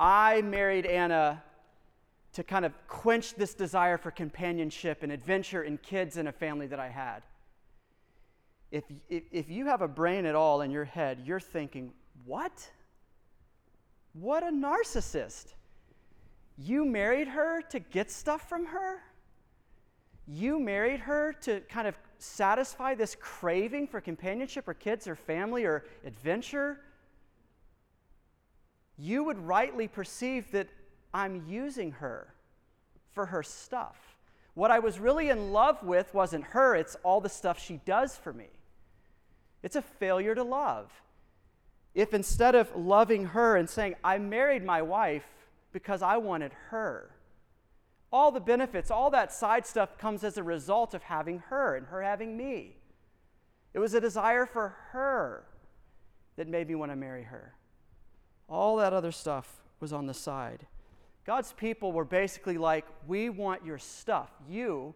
I 0.00 0.42
married 0.42 0.86
Anna 0.86 1.42
to 2.32 2.42
kind 2.42 2.64
of 2.64 2.72
quench 2.88 3.34
this 3.34 3.54
desire 3.54 3.96
for 3.96 4.10
companionship 4.10 5.02
and 5.02 5.12
adventure 5.12 5.62
and 5.62 5.80
kids 5.80 6.16
and 6.16 6.26
a 6.26 6.32
family 6.32 6.66
that 6.66 6.80
I 6.80 6.88
had. 6.88 7.22
If, 8.72 8.84
if, 9.08 9.22
if 9.30 9.48
you 9.48 9.66
have 9.66 9.82
a 9.82 9.88
brain 9.88 10.26
at 10.26 10.34
all 10.34 10.62
in 10.62 10.70
your 10.72 10.84
head, 10.84 11.20
you're 11.24 11.38
thinking, 11.38 11.92
what? 12.24 12.70
What 14.14 14.42
a 14.42 14.50
narcissist. 14.50 15.54
You 16.58 16.84
married 16.84 17.28
her 17.28 17.62
to 17.70 17.78
get 17.78 18.10
stuff 18.10 18.48
from 18.48 18.66
her? 18.66 19.00
You 20.26 20.58
married 20.58 21.00
her 21.00 21.34
to 21.42 21.60
kind 21.62 21.86
of 21.86 21.96
satisfy 22.18 22.94
this 22.94 23.16
craving 23.20 23.88
for 23.88 24.00
companionship 24.00 24.66
or 24.66 24.74
kids 24.74 25.06
or 25.06 25.14
family 25.14 25.64
or 25.64 25.84
adventure? 26.04 26.80
You 28.96 29.24
would 29.24 29.38
rightly 29.38 29.88
perceive 29.88 30.50
that 30.52 30.68
I'm 31.12 31.44
using 31.46 31.92
her 31.92 32.32
for 33.12 33.26
her 33.26 33.42
stuff. 33.42 34.16
What 34.54 34.70
I 34.70 34.78
was 34.78 34.98
really 34.98 35.30
in 35.30 35.52
love 35.52 35.82
with 35.82 36.14
wasn't 36.14 36.44
her, 36.44 36.74
it's 36.74 36.96
all 37.02 37.20
the 37.20 37.28
stuff 37.28 37.58
she 37.58 37.80
does 37.84 38.16
for 38.16 38.32
me. 38.32 38.48
It's 39.62 39.76
a 39.76 39.82
failure 39.82 40.34
to 40.34 40.42
love. 40.42 40.90
If 41.94 42.14
instead 42.14 42.54
of 42.54 42.74
loving 42.74 43.26
her 43.26 43.56
and 43.56 43.68
saying, 43.68 43.94
I 44.02 44.18
married 44.18 44.64
my 44.64 44.82
wife 44.82 45.26
because 45.72 46.02
I 46.02 46.16
wanted 46.16 46.52
her. 46.70 47.10
All 48.14 48.30
the 48.30 48.38
benefits, 48.38 48.92
all 48.92 49.10
that 49.10 49.32
side 49.32 49.66
stuff 49.66 49.98
comes 49.98 50.22
as 50.22 50.38
a 50.38 50.42
result 50.44 50.94
of 50.94 51.02
having 51.02 51.40
her 51.48 51.74
and 51.74 51.88
her 51.88 52.00
having 52.00 52.36
me. 52.36 52.76
It 53.72 53.80
was 53.80 53.92
a 53.92 54.00
desire 54.00 54.46
for 54.46 54.76
her 54.92 55.48
that 56.36 56.46
made 56.46 56.68
me 56.68 56.76
want 56.76 56.92
to 56.92 56.96
marry 56.96 57.24
her. 57.24 57.54
All 58.48 58.76
that 58.76 58.92
other 58.92 59.10
stuff 59.10 59.60
was 59.80 59.92
on 59.92 60.06
the 60.06 60.14
side. 60.14 60.64
God's 61.26 61.54
people 61.54 61.90
were 61.90 62.04
basically 62.04 62.56
like, 62.56 62.84
We 63.08 63.30
want 63.30 63.66
your 63.66 63.78
stuff. 63.78 64.30
You 64.48 64.94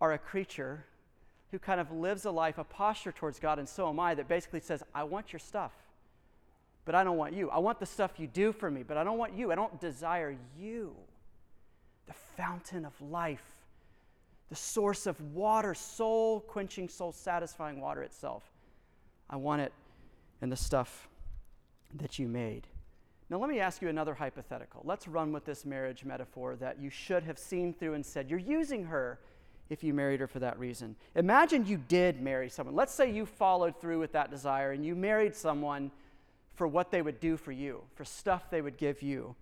are 0.00 0.12
a 0.12 0.18
creature 0.18 0.86
who 1.52 1.60
kind 1.60 1.80
of 1.80 1.92
lives 1.92 2.24
a 2.24 2.32
life, 2.32 2.58
a 2.58 2.64
posture 2.64 3.12
towards 3.12 3.38
God, 3.38 3.60
and 3.60 3.68
so 3.68 3.88
am 3.88 4.00
I, 4.00 4.16
that 4.16 4.26
basically 4.26 4.58
says, 4.58 4.82
I 4.92 5.04
want 5.04 5.32
your 5.32 5.38
stuff 5.38 5.70
but 6.86 6.94
I 6.94 7.04
don't 7.04 7.18
want 7.18 7.34
you. 7.34 7.50
I 7.50 7.58
want 7.58 7.78
the 7.78 7.86
stuff 7.86 8.12
you 8.18 8.26
do 8.26 8.52
for 8.52 8.68
me, 8.68 8.82
but 8.82 8.96
I 8.96 9.04
don't 9.04 9.18
want 9.18 9.36
you. 9.36 9.52
I 9.52 9.54
don't 9.54 9.78
desire 9.80 10.36
you. 10.58 10.96
Fountain 12.40 12.86
of 12.86 12.98
life, 13.02 13.44
the 14.48 14.56
source 14.56 15.06
of 15.06 15.20
water, 15.34 15.74
soul 15.74 16.40
quenching, 16.40 16.88
soul 16.88 17.12
satisfying 17.12 17.80
water 17.80 18.02
itself. 18.02 18.42
I 19.28 19.36
want 19.36 19.60
it 19.60 19.72
in 20.40 20.48
the 20.48 20.56
stuff 20.56 21.08
that 21.94 22.18
you 22.18 22.28
made. 22.28 22.66
Now, 23.28 23.38
let 23.38 23.50
me 23.50 23.60
ask 23.60 23.82
you 23.82 23.88
another 23.88 24.14
hypothetical. 24.14 24.80
Let's 24.84 25.06
run 25.06 25.32
with 25.32 25.44
this 25.44 25.66
marriage 25.66 26.04
metaphor 26.04 26.56
that 26.56 26.80
you 26.80 26.88
should 26.88 27.24
have 27.24 27.38
seen 27.38 27.74
through 27.74 27.94
and 27.94 28.04
said, 28.04 28.30
You're 28.30 28.38
using 28.38 28.84
her 28.86 29.20
if 29.68 29.84
you 29.84 29.92
married 29.92 30.20
her 30.20 30.26
for 30.26 30.38
that 30.40 30.58
reason. 30.58 30.96
Imagine 31.14 31.66
you 31.66 31.76
did 31.76 32.22
marry 32.22 32.48
someone. 32.48 32.74
Let's 32.74 32.94
say 32.94 33.12
you 33.12 33.26
followed 33.26 33.80
through 33.80 34.00
with 34.00 34.12
that 34.12 34.30
desire 34.30 34.72
and 34.72 34.84
you 34.84 34.96
married 34.96 35.36
someone 35.36 35.90
for 36.54 36.66
what 36.66 36.90
they 36.90 37.02
would 37.02 37.20
do 37.20 37.36
for 37.36 37.52
you, 37.52 37.82
for 37.94 38.04
stuff 38.04 38.50
they 38.50 38.62
would 38.62 38.76
give 38.78 39.02
you. 39.02 39.36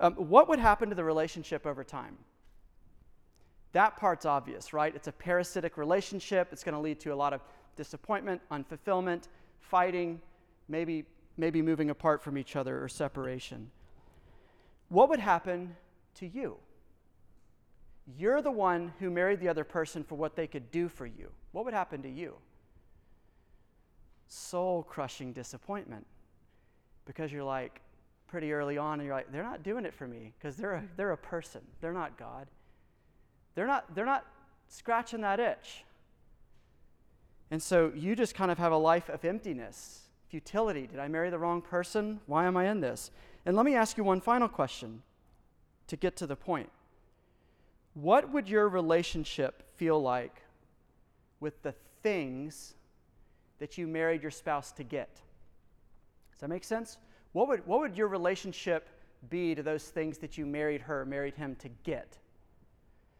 Um, 0.00 0.14
what 0.14 0.48
would 0.48 0.58
happen 0.58 0.88
to 0.88 0.94
the 0.94 1.04
relationship 1.04 1.66
over 1.66 1.84
time? 1.84 2.16
That 3.72 3.96
part's 3.96 4.24
obvious, 4.24 4.72
right? 4.72 4.94
It's 4.94 5.08
a 5.08 5.12
parasitic 5.12 5.76
relationship. 5.76 6.48
It's 6.52 6.62
going 6.62 6.74
to 6.74 6.80
lead 6.80 7.00
to 7.00 7.12
a 7.12 7.14
lot 7.14 7.32
of 7.32 7.40
disappointment, 7.76 8.40
unfulfillment, 8.50 9.24
fighting, 9.60 10.20
maybe, 10.68 11.04
maybe 11.36 11.60
moving 11.60 11.90
apart 11.90 12.22
from 12.22 12.38
each 12.38 12.54
other 12.56 12.82
or 12.82 12.88
separation. 12.88 13.70
What 14.88 15.08
would 15.08 15.18
happen 15.18 15.76
to 16.16 16.26
you? 16.26 16.56
You're 18.18 18.42
the 18.42 18.50
one 18.50 18.92
who 19.00 19.10
married 19.10 19.40
the 19.40 19.48
other 19.48 19.64
person 19.64 20.04
for 20.04 20.14
what 20.14 20.36
they 20.36 20.46
could 20.46 20.70
do 20.70 20.88
for 20.88 21.06
you. 21.06 21.30
What 21.52 21.64
would 21.64 21.74
happen 21.74 22.02
to 22.02 22.08
you? 22.08 22.34
Soul 24.28 24.82
crushing 24.82 25.32
disappointment 25.32 26.06
because 27.06 27.32
you're 27.32 27.44
like 27.44 27.80
pretty 28.34 28.52
early 28.52 28.76
on 28.76 28.94
and 28.94 29.06
you're 29.06 29.14
like 29.14 29.30
they're 29.30 29.44
not 29.44 29.62
doing 29.62 29.84
it 29.84 29.94
for 29.94 30.08
me 30.08 30.32
because 30.36 30.56
they're 30.56 30.72
a, 30.72 30.82
they're 30.96 31.12
a 31.12 31.16
person. 31.16 31.60
They're 31.80 31.92
not 31.92 32.18
god. 32.18 32.48
They're 33.54 33.68
not 33.68 33.94
they're 33.94 34.04
not 34.04 34.26
scratching 34.66 35.20
that 35.20 35.38
itch. 35.38 35.84
And 37.52 37.62
so 37.62 37.92
you 37.94 38.16
just 38.16 38.34
kind 38.34 38.50
of 38.50 38.58
have 38.58 38.72
a 38.72 38.76
life 38.76 39.08
of 39.08 39.24
emptiness 39.24 40.00
futility. 40.26 40.88
Did 40.88 40.98
i 40.98 41.06
marry 41.06 41.30
the 41.30 41.38
wrong 41.38 41.62
person? 41.62 42.18
Why 42.26 42.46
am 42.46 42.56
i 42.56 42.68
in 42.68 42.80
this? 42.80 43.12
And 43.46 43.54
let 43.54 43.64
me 43.64 43.76
ask 43.76 43.96
you 43.96 44.02
one 44.02 44.20
final 44.20 44.48
question 44.48 45.02
to 45.86 45.94
get 45.94 46.16
to 46.16 46.26
the 46.26 46.34
point. 46.34 46.70
What 47.92 48.32
would 48.32 48.48
your 48.48 48.68
relationship 48.68 49.62
feel 49.76 50.02
like 50.02 50.42
with 51.38 51.62
the 51.62 51.76
things 52.02 52.74
that 53.60 53.78
you 53.78 53.86
married 53.86 54.22
your 54.22 54.32
spouse 54.32 54.72
to 54.72 54.82
get? 54.82 55.20
Does 56.32 56.40
that 56.40 56.48
make 56.48 56.64
sense? 56.64 56.98
What 57.34 57.48
would, 57.48 57.66
what 57.66 57.80
would 57.80 57.96
your 57.96 58.08
relationship 58.08 58.88
be 59.28 59.54
to 59.54 59.62
those 59.62 59.84
things 59.84 60.18
that 60.18 60.38
you 60.38 60.46
married 60.46 60.80
her, 60.82 61.04
married 61.04 61.34
him 61.34 61.56
to 61.56 61.68
get? 61.82 62.16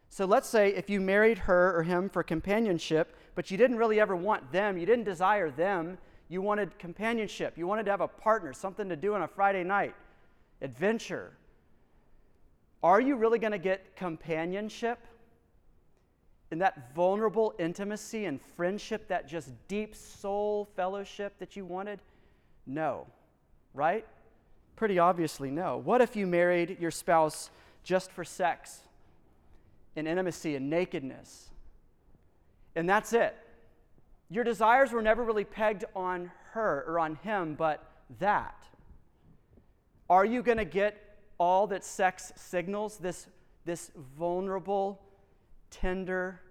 So 0.09 0.25
let's 0.25 0.47
say 0.47 0.69
if 0.69 0.89
you 0.89 1.01
married 1.01 1.37
her 1.39 1.77
or 1.77 1.83
him 1.83 2.09
for 2.09 2.23
companionship, 2.23 3.15
but 3.35 3.51
you 3.51 3.57
didn't 3.57 3.77
really 3.77 3.99
ever 3.99 4.15
want 4.15 4.51
them, 4.53 4.77
you 4.77 4.85
didn't 4.85 5.03
desire 5.03 5.51
them, 5.51 5.97
You 6.27 6.41
wanted 6.41 6.77
companionship. 6.79 7.57
You 7.57 7.67
wanted 7.67 7.85
to 7.85 7.91
have 7.91 8.01
a 8.01 8.07
partner, 8.07 8.51
something 8.53 8.89
to 8.89 8.95
do 8.95 9.13
on 9.13 9.21
a 9.21 9.27
Friday 9.27 9.63
night, 9.63 9.93
adventure. 10.61 11.31
Are 12.81 12.99
you 12.99 13.15
really 13.15 13.39
going 13.39 13.51
to 13.51 13.59
get 13.59 13.95
companionship? 13.95 14.99
In 16.51 16.59
that 16.59 16.93
vulnerable 16.95 17.53
intimacy 17.59 18.25
and 18.25 18.39
friendship, 18.55 19.07
that 19.07 19.27
just 19.27 19.51
deep 19.67 19.95
soul 19.95 20.69
fellowship 20.75 21.37
that 21.39 21.55
you 21.55 21.65
wanted? 21.65 21.99
No. 22.65 23.07
Right? 23.75 24.05
Pretty 24.75 24.97
obviously, 24.97 25.51
no. 25.51 25.77
What 25.77 26.01
if 26.01 26.15
you 26.15 26.25
married 26.25 26.77
your 26.79 26.91
spouse 26.91 27.51
just 27.83 28.11
for 28.11 28.23
sex 28.23 28.79
and 29.95 30.07
intimacy 30.07 30.55
and 30.55 30.69
nakedness? 30.69 31.49
And 32.75 32.89
that's 32.89 33.13
it. 33.13 33.35
Your 34.29 34.43
desires 34.43 34.91
were 34.91 35.01
never 35.01 35.23
really 35.23 35.43
pegged 35.43 35.85
on 35.95 36.31
her 36.51 36.83
or 36.87 36.99
on 36.99 37.15
him, 37.15 37.55
but 37.55 37.83
that. 38.19 38.65
Are 40.09 40.25
you 40.25 40.41
going 40.41 40.57
to 40.57 40.65
get 40.65 41.17
all 41.37 41.67
that 41.67 41.83
sex 41.83 42.33
signals, 42.35 42.97
this, 42.97 43.27
this 43.65 43.91
vulnerable, 44.17 45.01
tender 45.69 46.41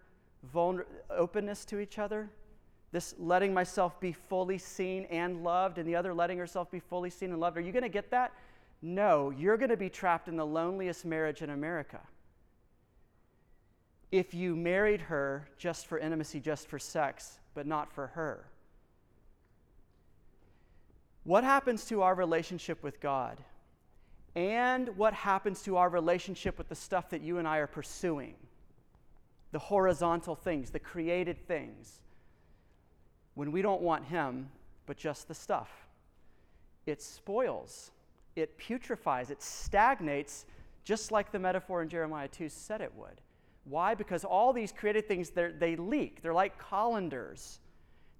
vulner- 0.55 0.87
openness 1.11 1.65
to 1.67 1.79
each 1.79 1.99
other? 1.99 2.31
This 2.95 3.13
letting 3.19 3.53
myself 3.53 3.99
be 3.99 4.13
fully 4.13 4.57
seen 4.57 5.07
and 5.07 5.43
loved, 5.43 5.79
and 5.79 5.89
the 5.89 5.97
other 5.97 6.15
letting 6.15 6.39
herself 6.39 6.71
be 6.71 6.79
fully 6.79 7.11
seen 7.11 7.33
and 7.33 7.41
loved. 7.41 7.57
Are 7.57 7.61
you 7.61 7.73
going 7.73 7.83
to 7.83 7.89
get 7.89 8.13
that? 8.13 8.33
No, 8.83 9.31
you're 9.31 9.57
going 9.57 9.71
to 9.71 9.77
be 9.77 9.91
trapped 9.91 10.29
in 10.29 10.37
the 10.37 10.47
loneliest 10.47 11.05
marriage 11.05 11.43
in 11.43 11.51
America. 11.51 11.99
If 14.13 14.33
you 14.33 14.55
married 14.55 15.01
her 15.01 15.49
just 15.59 15.89
for 15.89 15.99
intimacy, 15.99 16.39
just 16.39 16.69
for 16.69 16.79
sex, 16.79 17.41
but 17.53 17.67
not 17.67 17.93
for 17.93 18.07
her. 18.07 18.47
What 21.25 21.43
happens 21.43 21.87
to 21.87 22.03
our 22.03 22.15
relationship 22.15 22.81
with 22.85 23.01
God? 23.01 23.39
And 24.37 24.97
what 24.97 25.15
happens 25.15 25.63
to 25.63 25.79
our 25.79 25.89
relationship 25.89 26.59
with 26.59 26.69
the 26.69 26.77
stuff 26.77 27.11
that 27.11 27.23
you 27.23 27.39
and 27.39 27.49
I 27.49 27.59
are 27.59 27.67
pursuing? 27.67 28.37
The 29.51 29.59
horizontal 29.59 30.37
things, 30.37 30.71
the 30.71 30.79
created 30.79 31.45
things. 31.49 32.01
When 33.35 33.53
we 33.53 33.63
don't 33.63 33.83
want 33.83 34.05
Him, 34.05 34.51
but 34.87 34.97
just 34.97 35.29
the 35.29 35.35
stuff, 35.35 35.71
it 36.87 37.01
spoils, 37.03 37.91
it 38.37 38.59
putrefies, 38.59 39.31
it 39.31 39.43
stagnates, 39.43 40.47
just 40.85 41.11
like 41.11 41.33
the 41.33 41.39
metaphor 41.39 41.83
in 41.83 41.89
Jeremiah 41.89 42.29
2 42.29 42.49
said 42.49 42.81
it 42.81 42.93
would. 42.95 43.21
Why? 43.65 43.95
Because 43.95 44.25
all 44.25 44.53
these 44.53 44.73
created 44.73 45.09
things, 45.09 45.31
they 45.31 45.77
leak. 45.77 46.21
They're 46.21 46.35
like 46.35 46.59
colanders. 46.59 47.61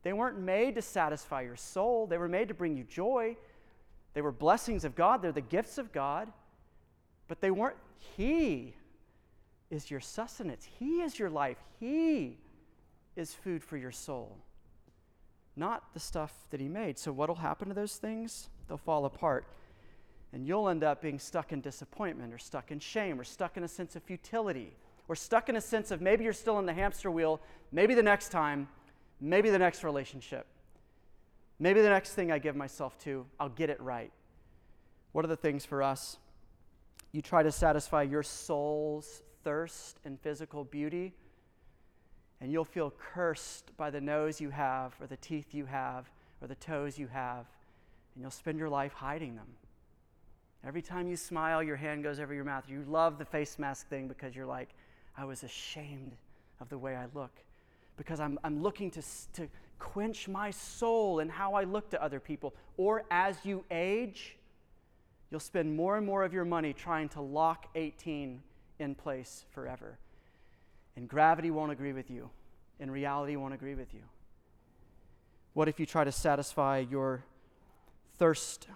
They 0.03 0.13
weren't 0.13 0.39
made 0.39 0.75
to 0.77 0.83
satisfy 0.83 1.43
your 1.43 1.57
soul, 1.57 2.07
they 2.07 2.19
were 2.19 2.29
made 2.29 2.49
to 2.49 2.55
bring 2.55 2.77
you 2.77 2.85
joy. 2.85 3.37
They 4.15 4.23
were 4.23 4.33
blessings 4.33 4.85
of 4.85 4.95
God, 4.95 5.23
they're 5.23 5.33
the 5.33 5.41
gifts 5.41 5.77
of 5.77 5.93
God. 5.93 6.33
But 7.27 7.41
they 7.41 7.51
weren't, 7.51 7.77
He 8.17 8.75
is 9.71 9.91
your 9.91 10.01
sustenance, 10.01 10.69
He 10.79 11.03
is 11.03 11.19
your 11.19 11.31
life, 11.31 11.59
He 11.81 12.39
is 13.17 13.35
food 13.35 13.65
for 13.65 13.77
your 13.77 13.91
soul, 13.91 14.39
not 15.57 15.93
the 15.95 16.01
stuff 16.01 16.33
that 16.51 16.61
He 16.61 16.69
made. 16.69 16.99
So, 16.99 17.13
what 17.13 17.29
will 17.29 17.37
happen 17.37 17.69
to 17.69 17.75
those 17.75 17.97
things? 17.97 18.49
They'll 18.69 18.79
fall 18.79 19.05
apart. 19.05 19.47
And 20.33 20.47
you'll 20.47 20.69
end 20.69 20.83
up 20.83 21.01
being 21.01 21.19
stuck 21.19 21.53
in 21.53 21.61
disappointment 21.61 22.35
or 22.35 22.39
stuck 22.39 22.73
in 22.73 22.81
shame 22.81 23.21
or 23.21 23.25
stuck 23.25 23.57
in 23.57 23.63
a 23.63 23.69
sense 23.69 23.95
of 23.95 24.03
futility 24.03 24.73
or 25.07 25.15
stuck 25.15 25.49
in 25.49 25.57
a 25.57 25.61
sense 25.61 25.91
of 25.91 26.01
maybe 26.01 26.25
you're 26.25 26.33
still 26.33 26.59
in 26.59 26.67
the 26.67 26.73
hamster 26.73 27.11
wheel, 27.11 27.41
maybe 27.71 27.95
the 27.95 28.03
next 28.03 28.31
time, 28.31 28.69
maybe 29.21 29.51
the 29.51 29.59
next 29.59 29.85
relationship, 29.85 30.47
maybe 31.59 31.81
the 31.83 31.89
next 31.89 32.15
thing 32.15 32.33
I 32.33 32.39
give 32.39 32.57
myself 32.57 32.99
to, 33.01 33.27
I'll 33.39 33.49
get 33.49 33.71
it 33.71 33.81
right. 33.81 34.11
What 35.13 35.25
are 35.25 35.29
the 35.29 35.37
things 35.37 35.65
for 35.65 35.83
us? 35.83 36.19
You 37.13 37.23
try 37.23 37.43
to 37.45 37.53
satisfy 37.53 38.03
your 38.03 38.23
soul's 38.25 39.23
thirst 39.45 40.01
and 40.05 40.19
physical 40.21 40.65
beauty, 40.65 41.13
and 42.45 42.53
you'll 42.53 42.63
feel 42.63 42.93
cursed 42.99 43.75
by 43.79 43.89
the 43.89 44.03
nose 44.03 44.39
you 44.39 44.51
have, 44.51 44.93
or 45.01 45.07
the 45.07 45.17
teeth 45.17 45.55
you 45.55 45.65
have, 45.65 46.11
or 46.43 46.47
the 46.47 46.55
toes 46.55 46.99
you 46.99 47.07
have, 47.07 47.47
and 48.15 48.21
you'll 48.21 48.31
spend 48.31 48.59
your 48.59 48.69
life 48.69 48.93
hiding 48.93 49.35
them. 49.35 49.47
Every 50.63 50.83
time 50.83 51.09
you 51.09 51.17
smile, 51.17 51.63
your 51.63 51.77
hand 51.77 52.03
goes 52.03 52.21
over 52.21 52.35
your 52.35 52.45
mouth. 52.45 52.65
You 52.69 52.85
love 52.87 53.17
the 53.17 53.25
face 53.25 53.59
mask 53.59 53.89
thing 53.89 54.09
because 54.09 54.37
you're 54.37 54.45
like, 54.45 54.69
I 55.17 55.25
was 55.25 55.43
ashamed 55.43 56.13
of 56.61 56.69
the 56.69 56.77
way 56.77 56.95
I 56.95 57.07
look 57.15 57.33
because 57.97 58.21
I'm, 58.21 58.39
I'm 58.45 58.63
looking 58.63 58.91
to, 58.91 59.03
to 59.37 59.49
quench 59.79 60.29
my 60.29 60.51
soul 60.51 61.21
in 61.21 61.31
how 61.31 61.55
I 61.55 61.65
look 61.65 61.89
to 61.93 62.03
other 62.03 62.21
people. 62.21 62.55
Or 62.77 63.05
as 63.11 63.39
you 63.43 63.65
age, 63.71 64.37
you'll 65.31 65.41
spend 65.41 65.75
more 65.75 65.97
and 65.97 66.05
more 66.05 66.23
of 66.23 66.35
your 66.35 66.45
money 66.45 66.75
trying 66.75 67.09
to 67.11 67.23
lock 67.23 67.69
18 67.75 68.43
in 68.81 68.95
place 68.95 69.47
forever. 69.51 69.99
And 70.97 71.09
gravity 71.09 71.51
won't 71.51 71.73
agree 71.73 71.93
with 71.93 72.11
you, 72.11 72.31
and 72.79 72.91
reality 72.91 73.37
won't 73.37 73.55
agree 73.55 73.75
with 73.75 73.93
you. 73.93 74.03
What 75.53 75.69
if 75.69 75.79
you 75.79 75.87
try 75.87 76.05
to 76.05 76.13
satisfy 76.13 76.79
your 76.79 77.25
thirst, 78.17 78.69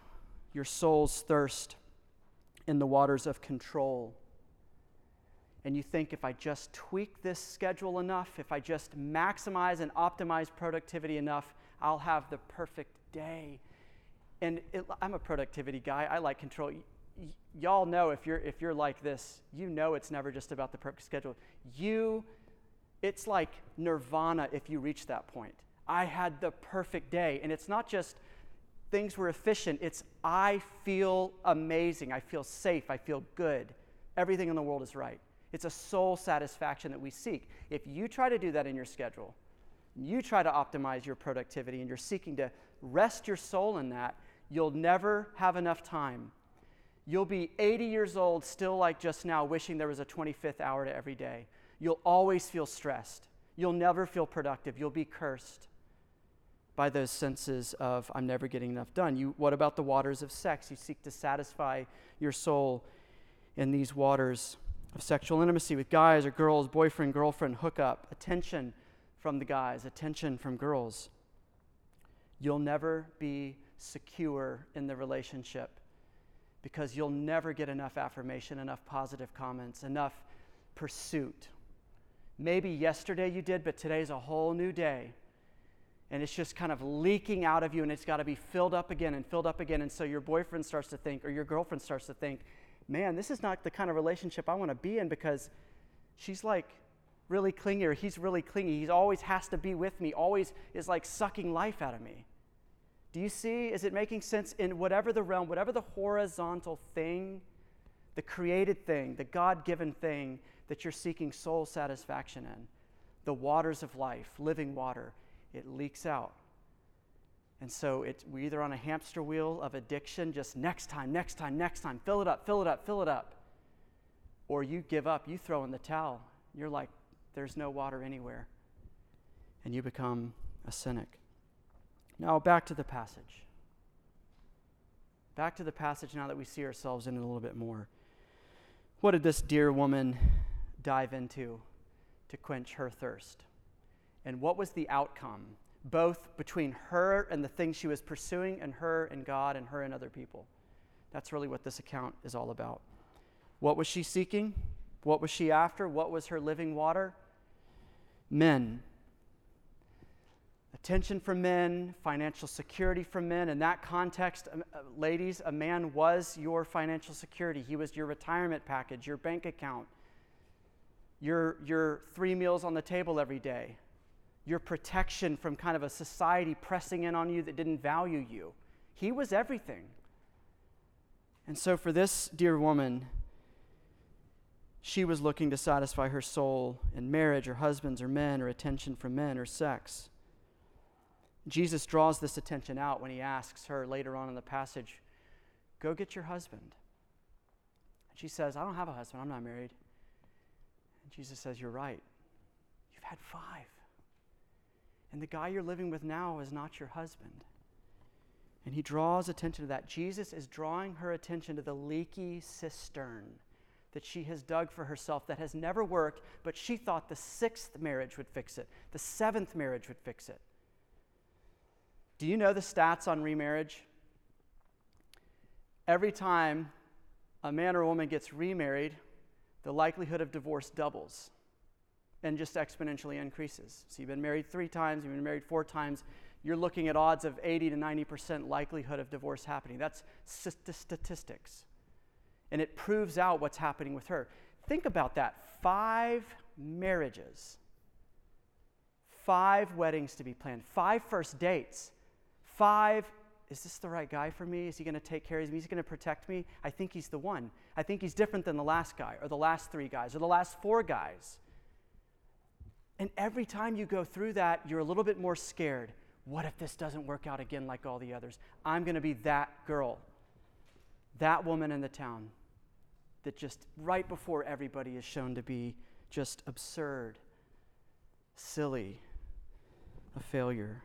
your 0.53 0.65
soul's 0.65 1.23
thirst, 1.23 1.77
in 2.67 2.79
the 2.79 2.87
waters 2.87 3.27
of 3.27 3.41
control? 3.41 4.15
and 5.69 5.77
you 5.77 5.83
think 5.83 6.15
if 6.15 6.25
I 6.25 6.33
just 6.33 6.73
tweak 6.73 7.21
this 7.23 7.39
schedule 7.39 7.99
enough, 7.99 8.39
if 8.39 8.53
I 8.53 8.59
just 8.59 8.99
maximize 8.99 9.81
and 9.81 9.93
optimize 9.95 10.49
productivity 10.57 11.19
enough, 11.19 11.53
I'll 11.83 11.99
have 11.99 12.31
the 12.31 12.39
perfect 12.49 12.91
day. 13.13 13.59
And 14.41 14.61
it, 14.73 14.85
I'm 15.03 15.13
a 15.13 15.19
productivity 15.19 15.81
guy. 15.81 16.09
I 16.11 16.19
like 16.19 16.39
control. 16.39 16.73
Y- 17.19 17.27
y'all 17.59 17.87
know 17.87 18.11
if 18.11 18.27
you're 18.27 18.39
if 18.39 18.61
you're 18.61 18.75
like 18.75 19.03
this, 19.03 19.43
you 19.53 19.69
know 19.69 19.95
it's 19.95 20.11
never 20.11 20.31
just 20.31 20.53
about 20.53 20.73
the 20.73 20.79
perfect 20.79 21.05
schedule. 21.05 21.37
You, 21.77 22.25
it's 23.03 23.27
like 23.27 23.51
nirvana 23.77 24.49
if 24.53 24.71
you 24.71 24.81
reach 24.81 25.07
that 25.07 25.27
point. 25.27 25.55
I 25.87 26.05
had 26.05 26.41
the 26.41 26.51
perfect 26.51 27.11
day, 27.11 27.41
and 27.43 27.51
it's 27.51 27.69
not 27.69 27.89
just 27.89 28.17
things 28.91 29.17
were 29.17 29.29
efficient. 29.29 29.81
It's 29.83 30.05
I 30.23 30.63
feel 30.85 31.33
amazing. 31.45 32.13
I 32.13 32.21
feel 32.21 32.45
safe. 32.45 32.91
I 32.91 32.97
feel 32.97 33.23
good. 33.35 33.75
Everything 34.17 34.49
in 34.49 34.57
the 34.57 34.63
world 34.63 34.83
is 34.83 34.95
right. 34.95 35.21
It's 35.53 35.65
a 35.65 35.71
soul 35.71 36.17
satisfaction 36.17 36.91
that 36.93 37.01
we 37.01 37.11
seek. 37.11 37.49
If 37.71 37.87
you 37.87 38.09
try 38.09 38.29
to 38.29 38.39
do 38.39 38.53
that 38.53 38.67
in 38.67 38.77
your 38.77 38.85
schedule, 38.85 39.35
you 39.97 40.23
try 40.23 40.43
to 40.43 40.51
optimize 40.51 41.07
your 41.07 41.15
productivity 41.15 41.81
and 41.81 41.89
you're 41.89 41.97
seeking 41.97 42.37
to 42.37 42.51
rest 42.83 43.27
your 43.27 43.37
soul 43.37 43.79
in 43.79 43.89
that, 43.91 44.15
you'll 44.51 44.71
never 44.71 45.29
have 45.35 45.57
enough 45.57 45.83
time. 45.83 46.31
You'll 47.11 47.25
be 47.25 47.51
80 47.59 47.87
years 47.87 48.19
old, 48.19 48.45
still 48.45 48.77
like 48.77 49.01
just 49.01 49.25
now, 49.25 49.43
wishing 49.43 49.79
there 49.79 49.89
was 49.89 49.99
a 49.99 50.05
25th 50.05 50.61
hour 50.61 50.85
to 50.85 50.95
every 50.95 51.15
day. 51.15 51.47
You'll 51.81 52.01
always 52.05 52.51
feel 52.51 52.67
stressed. 52.67 53.29
You'll 53.57 53.73
never 53.73 54.05
feel 54.05 54.27
productive. 54.27 54.79
You'll 54.79 54.91
be 54.91 55.07
cursed 55.07 55.69
by 56.77 56.91
those 56.91 57.11
senses 57.11 57.75
of, 57.81 58.13
I'm 58.15 58.27
never 58.27 58.47
getting 58.47 58.73
enough 58.73 58.93
done. 58.93 59.17
You, 59.17 59.33
what 59.39 59.55
about 59.55 59.75
the 59.75 59.83
waters 59.83 60.21
of 60.21 60.31
sex? 60.31 60.71
You 60.71 60.77
seek 60.77 61.03
to 61.05 61.11
satisfy 61.11 61.85
your 62.21 62.31
soul 62.31 62.85
in 63.57 63.71
these 63.71 63.97
waters 63.97 64.59
of 64.95 65.03
sexual 65.03 65.41
intimacy 65.41 65.77
with 65.77 65.89
guys 65.89 66.27
or 66.27 66.31
girls, 66.31 66.69
boyfriend, 66.69 67.15
girlfriend, 67.15 67.57
hookup, 67.57 68.07
attention 68.13 68.75
from 69.19 69.39
the 69.39 69.47
guys, 69.47 69.87
attention 69.87 70.37
from 70.37 70.59
girls. 70.59 71.09
You'll 72.39 72.59
never 72.59 73.07
be 73.19 73.57
secure 73.79 74.67
in 74.75 74.87
the 74.87 74.95
relationship 74.95 75.78
because 76.63 76.97
you'll 76.97 77.11
never 77.11 77.53
get 77.53 77.69
enough 77.69 77.97
affirmation, 77.97 78.59
enough 78.59 78.85
positive 78.85 79.33
comments, 79.35 79.83
enough 79.83 80.13
pursuit. 80.75 81.49
Maybe 82.39 82.71
yesterday 82.71 83.29
you 83.29 83.43
did, 83.43 83.65
but 83.65 83.77
today's 83.77 84.11
a 84.11 84.19
whole 84.19 84.55
new 84.55 84.73
day. 84.73 85.13
And 86.11 86.23
it's 86.23 86.35
just 86.35 86.57
kind 86.57 86.73
of 86.73 86.83
leaking 86.83 87.45
out 87.45 87.63
of 87.63 87.75
you, 87.75 87.83
and 87.83 87.93
it's 87.93 88.05
got 88.05 88.17
to 88.17 88.25
be 88.25 88.35
filled 88.35 88.75
up 88.75 88.91
again 88.91 89.15
and 89.15 89.27
filled 89.27 89.47
up 89.47 89.61
again. 89.61 89.83
And 89.83 89.93
so 89.93 90.05
your 90.05 90.21
boyfriend 90.21 90.65
starts 90.65 90.89
to 90.89 90.97
think, 90.97 91.25
or 91.25 91.31
your 91.31 91.45
girlfriend 91.45 91.83
starts 91.83 92.07
to 92.07 92.15
think, 92.15 92.41
man, 92.89 93.15
this 93.15 93.31
is 93.31 93.43
not 93.43 93.63
the 93.63 93.71
kind 93.71 93.91
of 93.91 93.97
relationship 93.97 94.49
I 94.49 94.55
want 94.55 94.71
to 94.71 94.75
be 94.75 94.99
in 94.99 95.09
because 95.09 95.51
she's 96.17 96.43
like 96.43 96.69
really 97.29 97.53
clingy 97.53 97.85
or 97.85 97.93
he's 97.93 98.19
really 98.19 98.41
clingy. 98.41 98.81
He 98.81 98.89
always 98.89 99.21
has 99.21 99.49
to 99.49 99.59
be 99.59 99.75
with 99.75 100.01
me, 100.01 100.15
always 100.15 100.53
is 100.73 100.89
like 100.89 101.05
sucking 101.05 101.53
life 101.53 101.83
out 101.83 101.95
of 101.95 102.01
me. 102.01 102.25
Do 103.13 103.21
you 103.21 103.29
see? 103.29 103.69
Is 103.69 103.85
it 103.85 103.93
making 103.93 104.21
sense 104.21 104.55
in 104.59 104.79
whatever 104.79 105.13
the 105.13 105.23
realm, 105.23 105.49
whatever 105.49 105.73
the 105.73 105.81
horizontal 105.81 106.79
thing, 106.95 107.41
the 108.15 108.23
created 108.23 108.85
thing, 108.85 109.15
the 109.15 109.25
God 109.25 109.65
given 109.65 109.93
thing 109.93 110.39
that 110.69 110.85
you're 110.85 110.93
seeking 110.93 111.33
soul 111.33 111.65
satisfaction 111.65 112.45
in? 112.45 112.67
The 113.25 113.35
waters 113.35 113.83
of 113.83 113.95
life, 113.97 114.31
living 114.39 114.75
water, 114.75 115.13
it 115.55 115.67
leaks 115.67 116.07
out. 116.07 116.33
And 117.61 117.71
so 117.71 118.05
it, 118.05 118.25
we're 118.31 118.45
either 118.45 118.63
on 118.63 118.73
a 118.73 118.77
hamster 118.77 119.23
wheel 119.23 119.61
of 119.63 119.75
addiction, 119.75 120.33
just 120.33 120.57
next 120.57 120.89
time, 120.89 121.13
next 121.13 121.35
time, 121.35 121.59
next 121.59 121.81
time, 121.81 122.01
fill 122.05 122.23
it 122.23 122.29
up, 122.29 122.47
fill 122.47 122.63
it 122.63 122.69
up, 122.69 122.87
fill 122.87 123.03
it 123.03 123.09
up. 123.09 123.35
Or 124.47 124.63
you 124.63 124.85
give 124.89 125.07
up, 125.07 125.27
you 125.27 125.39
throw 125.39 125.65
in 125.65 125.71
the 125.71 125.79
towel. 125.79 126.21
You're 126.55 126.69
like, 126.69 126.89
there's 127.35 127.57
no 127.57 127.71
water 127.71 128.03
anywhere. 128.03 128.47
And 129.65 129.75
you 129.75 129.83
become 129.83 130.33
a 130.67 130.73
cynic. 130.73 131.19
Now, 132.19 132.39
back 132.39 132.67
to 132.67 132.75
the 132.75 132.85
passage. 132.85 133.45
Back 135.37 135.55
to 135.57 135.65
the 135.65 135.73
passage 135.73 136.15
now 136.15 136.27
that 136.27 136.37
we 136.37 136.45
see 136.45 136.65
ourselves 136.65 137.07
in 137.07 137.17
it 137.17 137.19
a 137.19 137.21
little 137.21 137.41
bit 137.41 137.57
more. 137.57 137.89
What 139.01 139.13
did 139.13 139.23
this 139.23 139.41
dear 139.41 139.71
woman 139.71 140.19
dive 140.83 141.13
into 141.13 141.61
to 142.29 142.37
quench 142.37 142.75
her 142.75 142.91
thirst? 142.91 143.45
And 144.25 144.41
what 144.41 144.59
was 144.59 144.71
the 144.71 144.89
outcome, 144.89 145.47
both 145.85 146.37
between 146.37 146.73
her 146.89 147.29
and 147.31 147.45
the 147.45 147.49
things 147.49 147.77
she 147.77 147.87
was 147.87 148.01
pursuing, 148.01 148.61
and 148.61 148.75
her 148.75 149.07
and 149.07 149.25
God, 149.25 149.55
and 149.55 149.69
her 149.69 149.83
and 149.83 149.95
other 149.95 150.11
people? 150.11 150.45
That's 151.13 151.33
really 151.33 151.47
what 151.47 151.63
this 151.63 151.79
account 151.79 152.17
is 152.25 152.35
all 152.35 152.51
about. 152.51 152.81
What 153.61 153.77
was 153.77 153.87
she 153.87 154.03
seeking? 154.03 154.55
What 155.05 155.23
was 155.23 155.31
she 155.31 155.53
after? 155.53 155.89
What 155.89 156.11
was 156.11 156.27
her 156.27 156.41
living 156.41 156.75
water? 156.75 157.15
Men 158.29 158.83
attention 160.75 161.21
from 161.21 161.43
men, 161.43 161.95
financial 162.03 162.49
security 162.49 163.03
from 163.03 163.29
men. 163.29 163.49
In 163.49 163.59
that 163.61 163.83
context, 163.83 164.49
ladies, 164.97 165.41
a 165.45 165.53
man 165.53 165.93
was 165.93 166.37
your 166.39 166.65
financial 166.65 167.15
security. 167.15 167.65
He 167.67 167.77
was 167.77 167.97
your 167.97 168.07
retirement 168.07 168.65
package, 168.65 169.07
your 169.07 169.17
bank 169.17 169.47
account, 169.47 169.87
your, 171.21 171.57
your 171.65 172.03
three 172.15 172.35
meals 172.35 172.65
on 172.65 172.75
the 172.75 172.83
table 172.83 173.19
every 173.19 173.39
day, 173.39 173.77
your 174.47 174.59
protection 174.59 175.37
from 175.37 175.57
kind 175.57 175.77
of 175.77 175.83
a 175.83 175.91
society 175.91 176.55
pressing 176.61 177.05
in 177.05 177.15
on 177.15 177.31
you 177.31 177.43
that 177.43 177.57
didn't 177.57 177.83
value 177.83 178.25
you. 178.29 178.53
He 178.95 179.13
was 179.13 179.33
everything. 179.33 179.85
And 181.47 181.57
so, 181.57 181.77
for 181.79 181.93
this 181.93 182.29
dear 182.35 182.59
woman, 182.59 183.07
she 184.83 185.05
was 185.05 185.21
looking 185.21 185.51
to 185.51 185.57
satisfy 185.57 186.09
her 186.09 186.21
soul 186.21 186.81
in 186.95 187.11
marriage 187.11 187.49
or 187.49 187.55
husbands 187.55 188.03
or 188.03 188.09
men 188.09 188.43
or 188.43 188.49
attention 188.49 188.97
from 188.97 189.15
men 189.15 189.39
or 189.39 189.47
sex. 189.47 190.11
Jesus 191.49 191.87
draws 191.87 192.21
this 192.21 192.37
attention 192.37 192.79
out 192.79 193.01
when 193.01 193.11
he 193.11 193.21
asks 193.21 193.67
her 193.67 193.87
later 193.87 194.17
on 194.17 194.29
in 194.29 194.35
the 194.35 194.43
passage, 194.43 195.01
Go 195.81 195.95
get 195.95 196.15
your 196.15 196.25
husband. 196.25 196.75
And 198.11 198.19
she 198.19 198.29
says, 198.29 198.57
I 198.57 198.65
don't 198.65 198.75
have 198.75 198.89
a 198.89 198.93
husband. 198.93 199.23
I'm 199.23 199.29
not 199.29 199.43
married. 199.43 199.71
And 201.05 201.13
Jesus 201.13 201.39
says, 201.39 201.61
You're 201.61 201.71
right. 201.71 202.01
You've 202.95 203.05
had 203.05 203.19
five. 203.21 203.67
And 205.13 205.23
the 205.23 205.27
guy 205.27 205.49
you're 205.49 205.63
living 205.63 205.91
with 205.91 206.05
now 206.05 206.41
is 206.41 206.53
not 206.53 206.79
your 206.79 206.91
husband. 206.91 207.45
And 208.67 208.75
he 208.75 208.83
draws 208.83 209.31
attention 209.31 209.65
to 209.65 209.69
that. 209.69 209.89
Jesus 209.89 210.35
is 210.35 210.47
drawing 210.47 210.97
her 210.97 211.13
attention 211.13 211.57
to 211.57 211.63
the 211.63 211.75
leaky 211.75 212.41
cistern 212.41 213.25
that 213.93 214.05
she 214.05 214.25
has 214.25 214.43
dug 214.43 214.71
for 214.71 214.85
herself 214.85 215.27
that 215.27 215.39
has 215.39 215.55
never 215.55 215.83
worked, 215.83 216.21
but 216.43 216.57
she 216.57 216.77
thought 216.77 217.09
the 217.09 217.17
sixth 217.17 217.79
marriage 217.81 218.19
would 218.19 218.29
fix 218.29 218.59
it, 218.59 218.69
the 218.93 218.99
seventh 218.99 219.55
marriage 219.55 219.89
would 219.89 219.97
fix 219.99 220.29
it. 220.29 220.41
Do 222.19 222.27
you 222.27 222.37
know 222.37 222.53
the 222.53 222.61
stats 222.61 223.07
on 223.07 223.23
remarriage? 223.23 223.83
Every 225.87 226.13
time 226.13 226.71
a 227.45 227.53
man 227.53 227.77
or 227.77 227.85
woman 227.85 228.09
gets 228.09 228.33
remarried, 228.33 228.95
the 229.63 229.73
likelihood 229.73 230.21
of 230.21 230.31
divorce 230.31 230.71
doubles 230.71 231.31
and 232.23 232.37
just 232.37 232.55
exponentially 232.55 233.21
increases. 233.21 233.85
So 233.89 234.03
you've 234.03 234.09
been 234.09 234.21
married 234.21 234.51
three 234.51 234.69
times, 234.69 235.05
you've 235.05 235.15
been 235.15 235.23
married 235.23 235.45
four 235.45 235.63
times, 235.63 236.03
you're 236.43 236.57
looking 236.57 236.89
at 236.89 236.97
odds 236.97 237.25
of 237.25 237.39
80 237.43 237.71
to 237.71 237.77
90% 237.77 238.49
likelihood 238.49 238.99
of 238.99 239.11
divorce 239.11 239.45
happening. 239.45 239.79
That's 239.79 240.03
statistics. 240.25 241.65
And 242.51 242.61
it 242.61 242.77
proves 242.77 243.19
out 243.19 243.41
what's 243.41 243.57
happening 243.57 243.95
with 243.95 244.07
her. 244.09 244.29
Think 244.67 244.87
about 244.87 245.15
that 245.15 245.37
five 245.63 246.25
marriages, 246.57 247.59
five 249.25 249.75
weddings 249.75 250.15
to 250.17 250.25
be 250.25 250.35
planned, 250.35 250.65
five 250.65 251.03
first 251.05 251.39
dates. 251.39 251.93
Five, 252.59 253.07
is 253.51 253.63
this 253.63 253.79
the 253.79 253.89
right 253.89 254.11
guy 254.11 254.31
for 254.31 254.45
me? 254.45 254.67
Is 254.67 254.77
he 254.77 254.83
going 254.83 254.95
to 254.95 255.01
take 255.01 255.25
care 255.25 255.39
of 255.39 255.49
me? 255.49 255.59
Is 255.59 255.65
he 255.65 255.69
going 255.69 255.77
to 255.77 255.89
protect 255.89 256.29
me? 256.29 256.45
I 256.65 256.71
think 256.71 256.93
he's 256.93 257.07
the 257.07 257.19
one. 257.19 257.53
I 257.77 257.85
think 257.85 258.03
he's 258.03 258.15
different 258.15 258.45
than 258.45 258.57
the 258.57 258.65
last 258.65 258.97
guy, 258.97 259.15
or 259.23 259.29
the 259.29 259.37
last 259.37 259.71
three 259.71 259.87
guys, 259.87 260.17
or 260.17 260.19
the 260.19 260.27
last 260.27 260.61
four 260.61 260.83
guys. 260.83 261.39
And 262.99 263.11
every 263.17 263.47
time 263.47 263.77
you 263.77 263.87
go 263.87 264.03
through 264.03 264.33
that, 264.33 264.61
you're 264.67 264.81
a 264.81 264.85
little 264.85 265.05
bit 265.05 265.21
more 265.21 265.37
scared. 265.37 265.93
What 266.25 266.47
if 266.47 266.59
this 266.59 266.75
doesn't 266.75 267.07
work 267.07 267.29
out 267.29 267.39
again 267.39 267.69
like 267.69 267.87
all 267.87 268.01
the 268.01 268.13
others? 268.13 268.41
I'm 268.65 268.83
going 268.83 268.97
to 268.97 269.01
be 269.01 269.13
that 269.23 269.51
girl, 269.65 270.01
that 271.21 271.47
woman 271.47 271.71
in 271.71 271.81
the 271.81 271.89
town 271.89 272.29
that 273.23 273.37
just 273.37 273.69
right 273.77 274.09
before 274.09 274.43
everybody 274.43 274.97
is 274.97 275.05
shown 275.05 275.37
to 275.37 275.45
be 275.45 275.77
just 276.11 276.43
absurd, 276.49 277.21
silly, 278.35 279.01
a 280.17 280.21
failure 280.21 280.83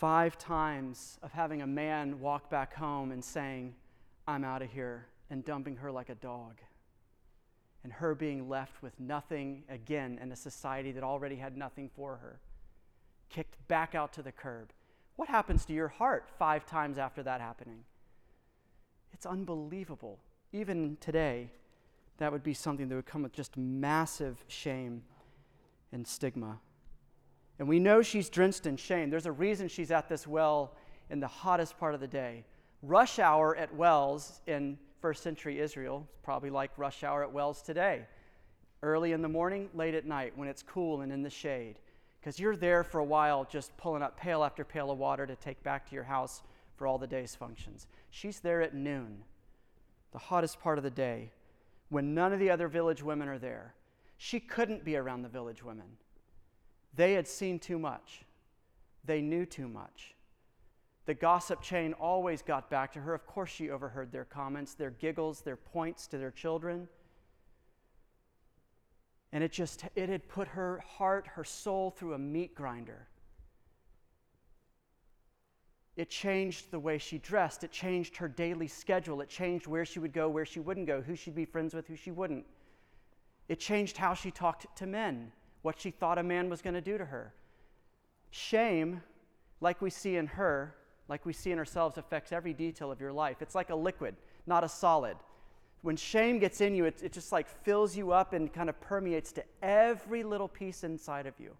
five 0.00 0.38
times 0.38 1.18
of 1.22 1.30
having 1.30 1.60
a 1.60 1.66
man 1.66 2.18
walk 2.20 2.48
back 2.48 2.74
home 2.74 3.12
and 3.12 3.22
saying, 3.22 3.74
I'm 4.26 4.44
out 4.44 4.62
of 4.62 4.72
here, 4.72 5.06
and 5.28 5.44
dumping 5.44 5.76
her 5.76 5.92
like 5.92 6.08
a 6.08 6.14
dog. 6.14 6.58
And 7.84 7.92
her 7.92 8.14
being 8.14 8.48
left 8.48 8.82
with 8.82 8.98
nothing 8.98 9.62
again 9.68 10.18
in 10.22 10.32
a 10.32 10.36
society 10.36 10.90
that 10.92 11.04
already 11.04 11.36
had 11.36 11.54
nothing 11.54 11.90
for 11.94 12.16
her, 12.16 12.40
kicked 13.28 13.56
back 13.68 13.94
out 13.94 14.14
to 14.14 14.22
the 14.22 14.32
curb. 14.32 14.72
What 15.16 15.28
happens 15.28 15.66
to 15.66 15.74
your 15.74 15.88
heart 15.88 16.24
five 16.38 16.64
times 16.64 16.96
after 16.96 17.22
that 17.22 17.42
happening? 17.42 17.84
It's 19.12 19.26
unbelievable. 19.26 20.18
Even 20.50 20.96
today, 21.02 21.50
that 22.16 22.32
would 22.32 22.42
be 22.42 22.54
something 22.54 22.88
that 22.88 22.94
would 22.94 23.04
come 23.04 23.22
with 23.22 23.34
just 23.34 23.54
massive 23.58 24.42
shame 24.48 25.02
and 25.92 26.06
stigma. 26.06 26.58
And 27.60 27.68
we 27.68 27.78
know 27.78 28.00
she's 28.00 28.30
drenched 28.30 28.64
in 28.64 28.78
shame. 28.78 29.10
There's 29.10 29.26
a 29.26 29.32
reason 29.32 29.68
she's 29.68 29.90
at 29.90 30.08
this 30.08 30.26
well 30.26 30.74
in 31.10 31.20
the 31.20 31.28
hottest 31.28 31.78
part 31.78 31.94
of 31.94 32.00
the 32.00 32.08
day. 32.08 32.42
Rush 32.82 33.18
hour 33.18 33.54
at 33.54 33.74
wells 33.74 34.40
in 34.46 34.78
first 35.02 35.22
century 35.22 35.60
Israel 35.60 36.08
is 36.10 36.18
probably 36.22 36.48
like 36.48 36.70
rush 36.78 37.04
hour 37.04 37.22
at 37.22 37.30
wells 37.30 37.60
today. 37.60 38.06
Early 38.82 39.12
in 39.12 39.20
the 39.20 39.28
morning, 39.28 39.68
late 39.74 39.94
at 39.94 40.06
night 40.06 40.32
when 40.36 40.48
it's 40.48 40.62
cool 40.62 41.02
and 41.02 41.12
in 41.12 41.22
the 41.22 41.28
shade. 41.28 41.78
Because 42.18 42.40
you're 42.40 42.56
there 42.56 42.82
for 42.82 42.98
a 42.98 43.04
while 43.04 43.44
just 43.44 43.76
pulling 43.76 44.02
up 44.02 44.18
pail 44.18 44.42
after 44.42 44.64
pail 44.64 44.90
of 44.90 44.96
water 44.96 45.26
to 45.26 45.36
take 45.36 45.62
back 45.62 45.86
to 45.86 45.94
your 45.94 46.04
house 46.04 46.42
for 46.76 46.86
all 46.86 46.96
the 46.96 47.06
day's 47.06 47.34
functions. 47.34 47.86
She's 48.08 48.40
there 48.40 48.62
at 48.62 48.72
noon, 48.72 49.22
the 50.12 50.18
hottest 50.18 50.62
part 50.62 50.78
of 50.78 50.84
the 50.84 50.90
day, 50.90 51.30
when 51.90 52.14
none 52.14 52.32
of 52.32 52.38
the 52.38 52.48
other 52.48 52.68
village 52.68 53.02
women 53.02 53.28
are 53.28 53.38
there. 53.38 53.74
She 54.16 54.40
couldn't 54.40 54.82
be 54.82 54.96
around 54.96 55.20
the 55.20 55.28
village 55.28 55.62
women. 55.62 55.98
They 56.94 57.14
had 57.14 57.28
seen 57.28 57.58
too 57.58 57.78
much, 57.78 58.24
they 59.04 59.20
knew 59.20 59.46
too 59.46 59.68
much. 59.68 60.14
The 61.06 61.14
gossip 61.14 61.60
chain 61.60 61.92
always 61.94 62.42
got 62.42 62.70
back 62.70 62.92
to 62.92 63.00
her. 63.00 63.14
Of 63.14 63.26
course, 63.26 63.50
she 63.50 63.70
overheard 63.70 64.12
their 64.12 64.24
comments, 64.24 64.74
their 64.74 64.90
giggles, 64.90 65.40
their 65.40 65.56
points 65.56 66.06
to 66.08 66.18
their 66.18 66.30
children. 66.30 66.88
And 69.32 69.42
it 69.42 69.52
just, 69.52 69.84
it 69.94 70.08
had 70.08 70.28
put 70.28 70.48
her 70.48 70.84
heart, 70.86 71.26
her 71.34 71.44
soul 71.44 71.90
through 71.90 72.14
a 72.14 72.18
meat 72.18 72.54
grinder. 72.54 73.08
It 75.96 76.10
changed 76.10 76.70
the 76.70 76.78
way 76.78 76.98
she 76.98 77.18
dressed. 77.18 77.64
It 77.64 77.72
changed 77.72 78.16
her 78.18 78.28
daily 78.28 78.68
schedule. 78.68 79.20
It 79.20 79.28
changed 79.28 79.66
where 79.66 79.84
she 79.84 79.98
would 79.98 80.12
go, 80.12 80.28
where 80.28 80.46
she 80.46 80.60
wouldn't 80.60 80.86
go, 80.86 81.00
who 81.00 81.16
she'd 81.16 81.34
be 81.34 81.44
friends 81.44 81.74
with, 81.74 81.86
who 81.88 81.96
she 81.96 82.10
wouldn't. 82.10 82.46
It 83.48 83.58
changed 83.58 83.96
how 83.96 84.14
she 84.14 84.30
talked 84.30 84.66
to 84.76 84.86
men 84.86 85.32
what 85.62 85.80
she 85.80 85.90
thought 85.90 86.18
a 86.18 86.22
man 86.22 86.48
was 86.48 86.62
going 86.62 86.74
to 86.74 86.80
do 86.80 86.96
to 86.98 87.04
her. 87.04 87.34
Shame, 88.30 89.02
like 89.60 89.82
we 89.82 89.90
see 89.90 90.16
in 90.16 90.26
her, 90.26 90.74
like 91.08 91.26
we 91.26 91.32
see 91.32 91.52
in 91.52 91.58
ourselves, 91.58 91.98
affects 91.98 92.32
every 92.32 92.52
detail 92.52 92.90
of 92.90 93.00
your 93.00 93.12
life. 93.12 93.42
It's 93.42 93.54
like 93.54 93.70
a 93.70 93.74
liquid, 93.74 94.16
not 94.46 94.64
a 94.64 94.68
solid. 94.68 95.16
When 95.82 95.96
shame 95.96 96.38
gets 96.38 96.60
in 96.60 96.74
you, 96.74 96.84
it, 96.84 97.02
it 97.02 97.12
just 97.12 97.32
like 97.32 97.48
fills 97.48 97.96
you 97.96 98.12
up 98.12 98.32
and 98.32 98.52
kind 98.52 98.68
of 98.68 98.80
permeates 98.80 99.32
to 99.32 99.44
every 99.62 100.22
little 100.22 100.48
piece 100.48 100.84
inside 100.84 101.26
of 101.26 101.34
you, 101.38 101.56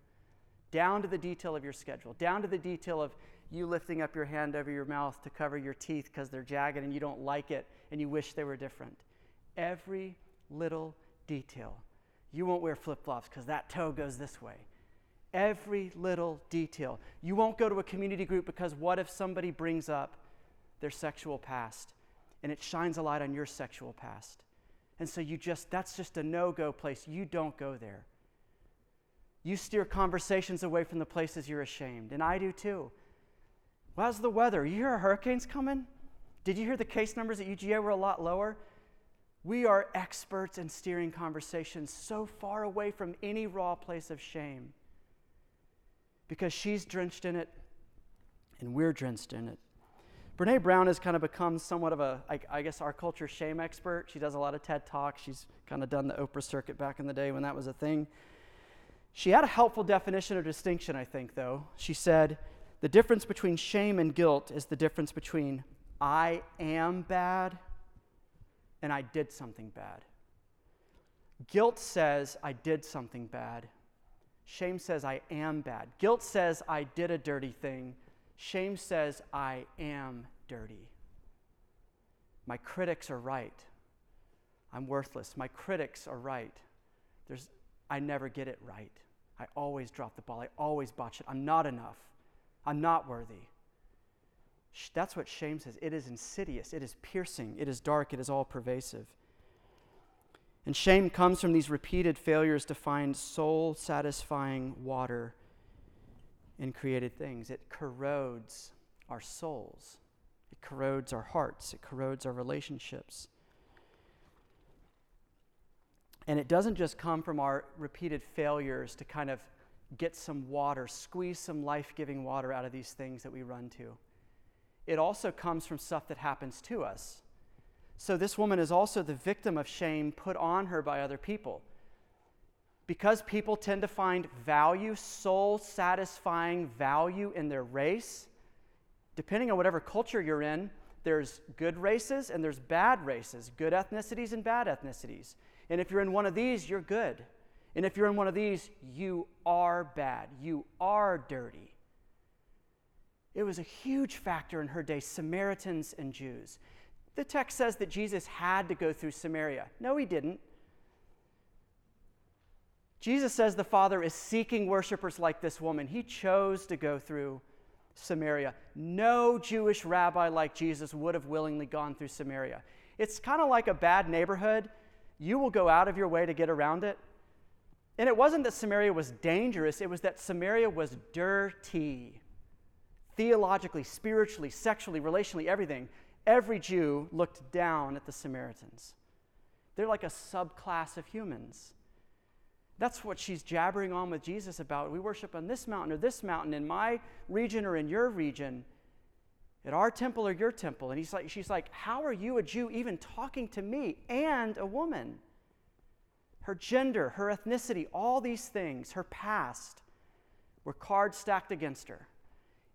down 0.71 1.03
to 1.03 1.09
the 1.09 1.19
detail 1.19 1.57
of 1.57 1.65
your 1.65 1.73
schedule, 1.73 2.15
down 2.19 2.43
to 2.43 2.49
the 2.49 2.59
detail 2.59 3.03
of 3.03 3.13
you 3.51 3.67
lifting 3.67 4.01
up 4.01 4.15
your 4.15 4.25
hand 4.25 4.55
over 4.55 4.71
your 4.71 4.85
mouth 4.85 5.21
to 5.23 5.31
cover 5.31 5.59
your 5.59 5.75
teeth 5.75 6.11
because 6.13 6.29
they're 6.29 6.43
jagged 6.43 6.79
and 6.79 6.95
you 6.95 7.01
don't 7.01 7.21
like 7.21 7.51
it 7.51 7.67
and 7.91 8.01
you 8.01 8.09
wish 8.09 8.33
they 8.33 8.45
were 8.45 8.57
different. 8.57 8.97
Every 9.57 10.17
little 10.51 10.95
detail 11.27 11.83
you 12.33 12.47
won't 12.47 12.63
wear 12.63 12.77
flip 12.77 13.03
flops 13.05 13.29
because 13.29 13.47
that 13.47 13.69
toe 13.69 13.93
goes 13.93 14.17
this 14.17 14.41
way. 14.41 14.55
Every 15.33 15.93
little 15.95 16.41
detail. 16.51 16.99
You 17.23 17.37
won't 17.37 17.59
go 17.59 17.69
to 17.69 17.79
a 17.79 17.83
community 17.83 18.25
group 18.25 18.47
because 18.47 18.75
what 18.75 18.99
if 18.99 19.09
somebody 19.09 19.51
brings 19.51 19.89
up 19.89 20.17
their 20.81 20.91
sexual 20.91 21.39
past 21.39 21.95
and 22.43 22.51
it 22.51 22.63
shines 22.63 22.99
a 22.99 23.03
light 23.03 23.23
on 23.23 23.33
your 23.33 23.47
sexual 23.47 23.93
past? 23.93 24.43
And 24.99 25.09
so 25.09 25.21
you 25.21 25.37
just, 25.37 25.71
that's 25.71 25.97
just 25.97 26.17
a 26.17 26.23
no 26.23 26.53
go 26.53 26.73
place. 26.73 27.07
You 27.09 27.25
don't 27.25 27.57
go 27.57 27.77
there. 27.77 28.05
You 29.43 29.57
steer 29.57 29.85
conversations 29.85 30.63
away 30.63 30.85
from 30.85 30.99
the 30.99 31.07
places 31.07 31.49
you're 31.49 31.63
ashamed. 31.63 32.13
And 32.13 32.23
I 32.23 32.39
do 32.39 32.53
too. 32.53 32.91
How's 33.97 34.19
the 34.19 34.31
weather? 34.31 34.65
You 34.65 34.77
hear 34.77 34.99
hurricanes 34.99 35.47
coming? 35.47 35.85
Did 36.45 36.57
you 36.57 36.65
hear 36.65 36.77
the 36.77 36.85
case 36.85 37.17
numbers 37.17 37.41
at 37.41 37.47
UGA 37.47 37.83
were 37.83 37.91
a 37.91 37.97
lot 37.97 38.23
lower? 38.23 38.57
We 39.43 39.65
are 39.67 39.89
experts 39.95 40.59
in 40.59 40.69
steering 40.69 41.11
conversations 41.11 41.91
so 41.91 42.27
far 42.27 42.63
away 42.63 42.91
from 42.91 43.15
any 43.23 43.47
raw 43.47 43.75
place 43.75 44.11
of 44.11 44.21
shame. 44.21 44.73
because 46.31 46.53
she's 46.53 46.85
drenched 46.85 47.25
in 47.25 47.35
it 47.35 47.49
and 48.61 48.73
we're 48.73 48.93
drenched 48.93 49.33
in 49.33 49.49
it. 49.49 49.59
Brene 50.39 50.63
Brown 50.63 50.87
has 50.87 51.01
kind 51.01 51.17
of 51.17 51.23
become 51.23 51.59
somewhat 51.59 51.93
of 51.93 51.99
a, 51.99 52.23
I, 52.31 52.39
I 52.49 52.63
guess, 52.63 52.81
our 52.81 52.93
culture 52.93 53.27
shame 53.27 53.59
expert. 53.59 54.07
She 54.07 54.21
does 54.21 54.35
a 54.35 54.39
lot 54.39 54.55
of 54.55 54.63
TED 54.63 54.87
Talks. 54.87 55.21
She's 55.23 55.47
kind 55.67 55.83
of 55.83 55.91
done 55.91 56.07
the 56.07 56.15
Oprah 56.15 56.43
circuit 56.43 56.79
back 56.79 57.01
in 57.01 57.07
the 57.09 57.13
day 57.13 57.33
when 57.33 57.43
that 57.43 57.57
was 57.57 57.67
a 57.67 57.73
thing. 57.73 58.07
She 59.13 59.31
had 59.31 59.43
a 59.43 59.49
helpful 59.49 59.83
definition 59.83 60.37
or 60.37 60.43
distinction, 60.43 60.95
I 60.95 61.05
think, 61.05 61.35
though. 61.35 61.65
She 61.77 61.95
said, 61.95 62.39
the 62.81 62.89
difference 62.89 63.25
between 63.25 63.57
shame 63.57 63.99
and 63.99 64.15
guilt 64.15 64.53
is 64.55 64.67
the 64.67 64.77
difference 64.77 65.11
between 65.11 65.65
I 66.01 66.43
am 66.61 67.03
bad 67.03 67.59
and 68.83 68.93
I 68.93 69.03
did 69.03 69.33
something 69.33 69.71
bad. 69.71 70.05
Guilt 71.47 71.79
says 71.79 72.37
I 72.43 72.53
did 72.53 72.85
something 72.85 73.27
bad. 73.27 73.69
Shame 74.45 74.79
says 74.79 75.05
I 75.05 75.21
am 75.31 75.61
bad. 75.61 75.89
Guilt 75.99 76.23
says 76.23 76.63
I 76.69 76.85
did 76.85 77.11
a 77.11 77.19
dirty 77.19 77.55
thing. 77.61 77.95
Shame 78.37 78.77
says 78.77 79.23
I 79.33 79.65
am 79.79 80.27
dirty. 80.49 80.89
My 82.47 82.57
critics 82.57 83.11
are 83.11 83.21
right. 83.21 83.65
I'm 84.73 84.87
worthless. 84.87 85.37
My 85.37 85.49
critics 85.49 86.07
are 86.07 86.19
right. 86.19 86.57
There's, 87.29 87.49
I 87.89 88.01
never 88.01 88.29
get 88.29 88.49
it 88.49 88.59
right. 88.67 88.93
I 89.39 89.47
always 89.57 89.91
drop 89.91 90.17
the 90.17 90.23
ball. 90.23 90.41
I 90.41 90.49
always 90.59 90.91
botch 90.91 91.21
it. 91.21 91.27
I'm 91.29 91.45
not 91.45 91.67
enough. 91.67 91.97
I'm 92.67 92.81
not 92.81 93.09
worthy. 93.09 93.47
That's 94.95 95.17
what 95.17 95.29
shame 95.29 95.59
says. 95.59 95.79
It 95.83 95.93
is 95.93 96.07
insidious, 96.07 96.73
it 96.73 96.83
is 96.83 96.95
piercing, 97.03 97.57
it 97.59 97.69
is 97.69 97.81
dark, 97.81 98.13
it 98.13 98.21
is 98.21 98.31
all 98.31 98.45
pervasive. 98.45 99.07
And 100.67 100.77
shame 100.77 101.11
comes 101.11 101.41
from 101.41 101.53
these 101.53 101.71
repeated 101.71 102.19
failures 102.19 102.65
to 102.67 102.75
find 102.75 103.17
soul 103.17 103.75
satisfying 103.75 104.75
water 104.85 105.35
in 106.59 106.73
created 106.73 107.17
things. 107.17 107.51
It 107.51 107.61
corrodes 107.69 108.73
our 109.09 109.21
souls, 109.21 109.99
it 110.53 110.61
corrodes 110.61 111.13
our 111.13 111.23
hearts, 111.23 111.75
it 111.75 111.81
corrodes 111.81 112.27
our 112.27 112.33
relationships. 112.33 113.29
And 116.27 116.39
it 116.39 116.47
doesn't 116.47 116.77
just 116.77 116.99
come 116.99 117.23
from 117.23 117.41
our 117.41 117.65
repeated 117.77 118.23
failures 118.23 118.95
to 118.97 119.05
kind 119.05 119.31
of 119.31 119.41
get 119.99 120.15
some 120.15 120.49
water, 120.49 120.87
squeeze 120.87 121.39
some 121.39 121.65
life 121.65 121.93
giving 121.97 122.23
water 122.23 122.53
out 122.53 122.65
of 122.65 122.71
these 122.71 122.93
things 122.93 123.23
that 123.25 123.33
we 123.33 123.43
run 123.43 123.69
to. 123.71 123.97
It 124.87 124.99
also 124.99 125.31
comes 125.31 125.67
from 125.67 125.79
stuff 125.79 126.09
that 126.09 126.19
happens 126.19 126.61
to 126.63 126.85
us. 126.85 127.23
So, 127.97 128.17
this 128.17 128.39
woman 128.39 128.59
is 128.59 128.73
also 128.73 129.03
the 129.03 129.15
victim 129.15 129.59
of 129.59 129.69
shame 129.69 130.13
put 130.13 130.37
on 130.37 130.67
her 130.67 130.81
by 130.81 131.03
other 131.03 131.19
people. 131.19 131.61
Because 132.87 133.23
people 133.23 133.57
tend 133.57 133.83
to 133.83 133.89
find 133.89 134.27
value, 134.45 134.95
soul 134.95 135.59
satisfying 135.59 136.69
value 136.79 137.33
in 137.37 137.49
their 137.49 137.63
race, 137.63 138.27
depending 139.17 139.51
on 139.51 139.57
whatever 139.57 139.81
culture 139.81 140.21
you're 140.21 140.43
in, 140.43 140.71
there's 141.05 141.41
good 141.57 141.77
races 141.77 142.31
and 142.31 142.43
there's 142.43 142.59
bad 142.59 143.05
races, 143.05 143.51
good 143.57 143.73
ethnicities 143.73 144.33
and 144.33 144.43
bad 144.43 144.67
ethnicities. 144.67 145.35
And 145.69 145.81
if 145.81 145.91
you're 145.91 146.01
in 146.01 146.13
one 146.13 146.27
of 146.27 146.35
these, 146.35 146.69
you're 146.69 146.81
good. 146.81 147.23
And 147.77 147.87
if 147.87 147.97
you're 147.97 148.09
in 148.09 148.17
one 148.17 148.29
of 148.29 148.35
these, 148.35 148.69
you 148.95 149.27
are 149.47 149.85
bad. 149.95 150.29
You 150.43 150.65
are 150.81 151.25
dirty. 151.29 151.75
It 153.35 153.43
was 153.45 153.59
a 153.59 153.63
huge 153.63 154.17
factor 154.17 154.61
in 154.61 154.69
her 154.69 154.83
day, 154.83 155.01
Samaritans 155.01 155.95
and 155.99 156.13
Jews. 156.13 156.59
The 157.15 157.25
text 157.25 157.57
says 157.57 157.77
that 157.77 157.91
Jesus 157.91 158.27
had 158.27 158.69
to 158.69 158.75
go 158.75 158.93
through 158.93 159.13
Samaria. 159.13 159.67
No, 159.79 159.97
he 159.97 160.07
didn't. 160.07 160.41
Jesus 163.01 163.33
says 163.33 163.57
the 163.57 163.65
Father 163.65 164.03
is 164.03 164.13
seeking 164.13 164.67
worshipers 164.67 165.19
like 165.19 165.41
this 165.41 165.61
woman. 165.61 165.87
He 165.87 166.03
chose 166.03 166.67
to 166.67 166.77
go 166.77 166.99
through 166.99 167.41
Samaria. 167.95 168.55
No 168.75 169.39
Jewish 169.39 169.85
rabbi 169.85 170.29
like 170.29 170.55
Jesus 170.55 170.93
would 170.93 171.15
have 171.15 171.27
willingly 171.27 171.67
gone 171.67 171.95
through 171.95 172.09
Samaria. 172.09 172.63
It's 172.99 173.19
kind 173.19 173.41
of 173.41 173.49
like 173.49 173.69
a 173.69 173.75
bad 173.75 174.09
neighborhood. 174.09 174.69
You 175.19 175.39
will 175.39 175.51
go 175.51 175.69
out 175.69 175.89
of 175.89 175.97
your 175.97 176.09
way 176.09 176.27
to 176.27 176.35
get 176.35 176.51
around 176.51 176.85
it. 176.85 176.99
And 177.97 178.09
it 178.09 178.17
wasn't 178.17 178.45
that 178.45 178.53
Samaria 178.53 178.93
was 178.93 179.11
dangerous, 179.11 179.81
it 179.81 179.91
was 179.91 180.01
that 180.03 180.19
Samaria 180.19 180.71
was 180.71 180.97
dirty. 181.13 182.20
Theologically, 183.17 183.85
spiritually, 183.85 184.51
sexually, 184.51 185.01
relationally, 185.01 185.47
everything. 185.47 185.89
Every 186.27 186.59
Jew 186.59 187.09
looked 187.13 187.51
down 187.53 187.97
at 187.97 188.07
the 188.07 188.13
Samaritans. 188.13 188.95
They're 189.77 189.87
like 189.87 190.05
a 190.05 190.09
subclass 190.09 190.97
of 190.97 191.07
humans. 191.07 191.75
That's 192.79 193.05
what 193.05 193.19
she's 193.19 193.43
jabbering 193.43 193.93
on 193.93 194.11
with 194.11 194.23
Jesus 194.23 194.61
about. 194.61 194.91
We 194.91 195.01
worship 195.01 195.35
on 195.35 195.47
this 195.47 195.69
mountain 195.69 195.93
or 195.93 195.97
this 195.97 196.23
mountain 196.23 196.55
in 196.55 196.67
my 196.67 197.01
region 197.29 197.65
or 197.67 197.77
in 197.77 197.89
your 197.89 198.09
region, 198.09 198.65
at 199.67 199.75
our 199.75 199.91
temple 199.91 200.27
or 200.27 200.33
your 200.33 200.53
temple. 200.53 200.91
And 200.91 200.99
he's 200.99 201.13
like, 201.13 201.29
she's 201.29 201.51
like, 201.51 201.71
How 201.73 202.03
are 202.05 202.13
you, 202.13 202.39
a 202.39 202.43
Jew, 202.43 202.71
even 202.71 202.97
talking 202.97 203.49
to 203.49 203.63
me 203.63 203.97
and 204.09 204.57
a 204.57 204.67
woman? 204.67 205.19
her 206.43 206.55
gender, 206.55 207.11
her 207.11 207.27
ethnicity, 207.27 207.87
all 207.93 208.21
these 208.21 208.49
things, 208.49 208.93
her 208.93 209.05
past, 209.05 209.83
were 210.65 210.73
cards 210.73 211.17
stacked 211.17 211.53
against 211.53 211.89
her. 211.89 212.09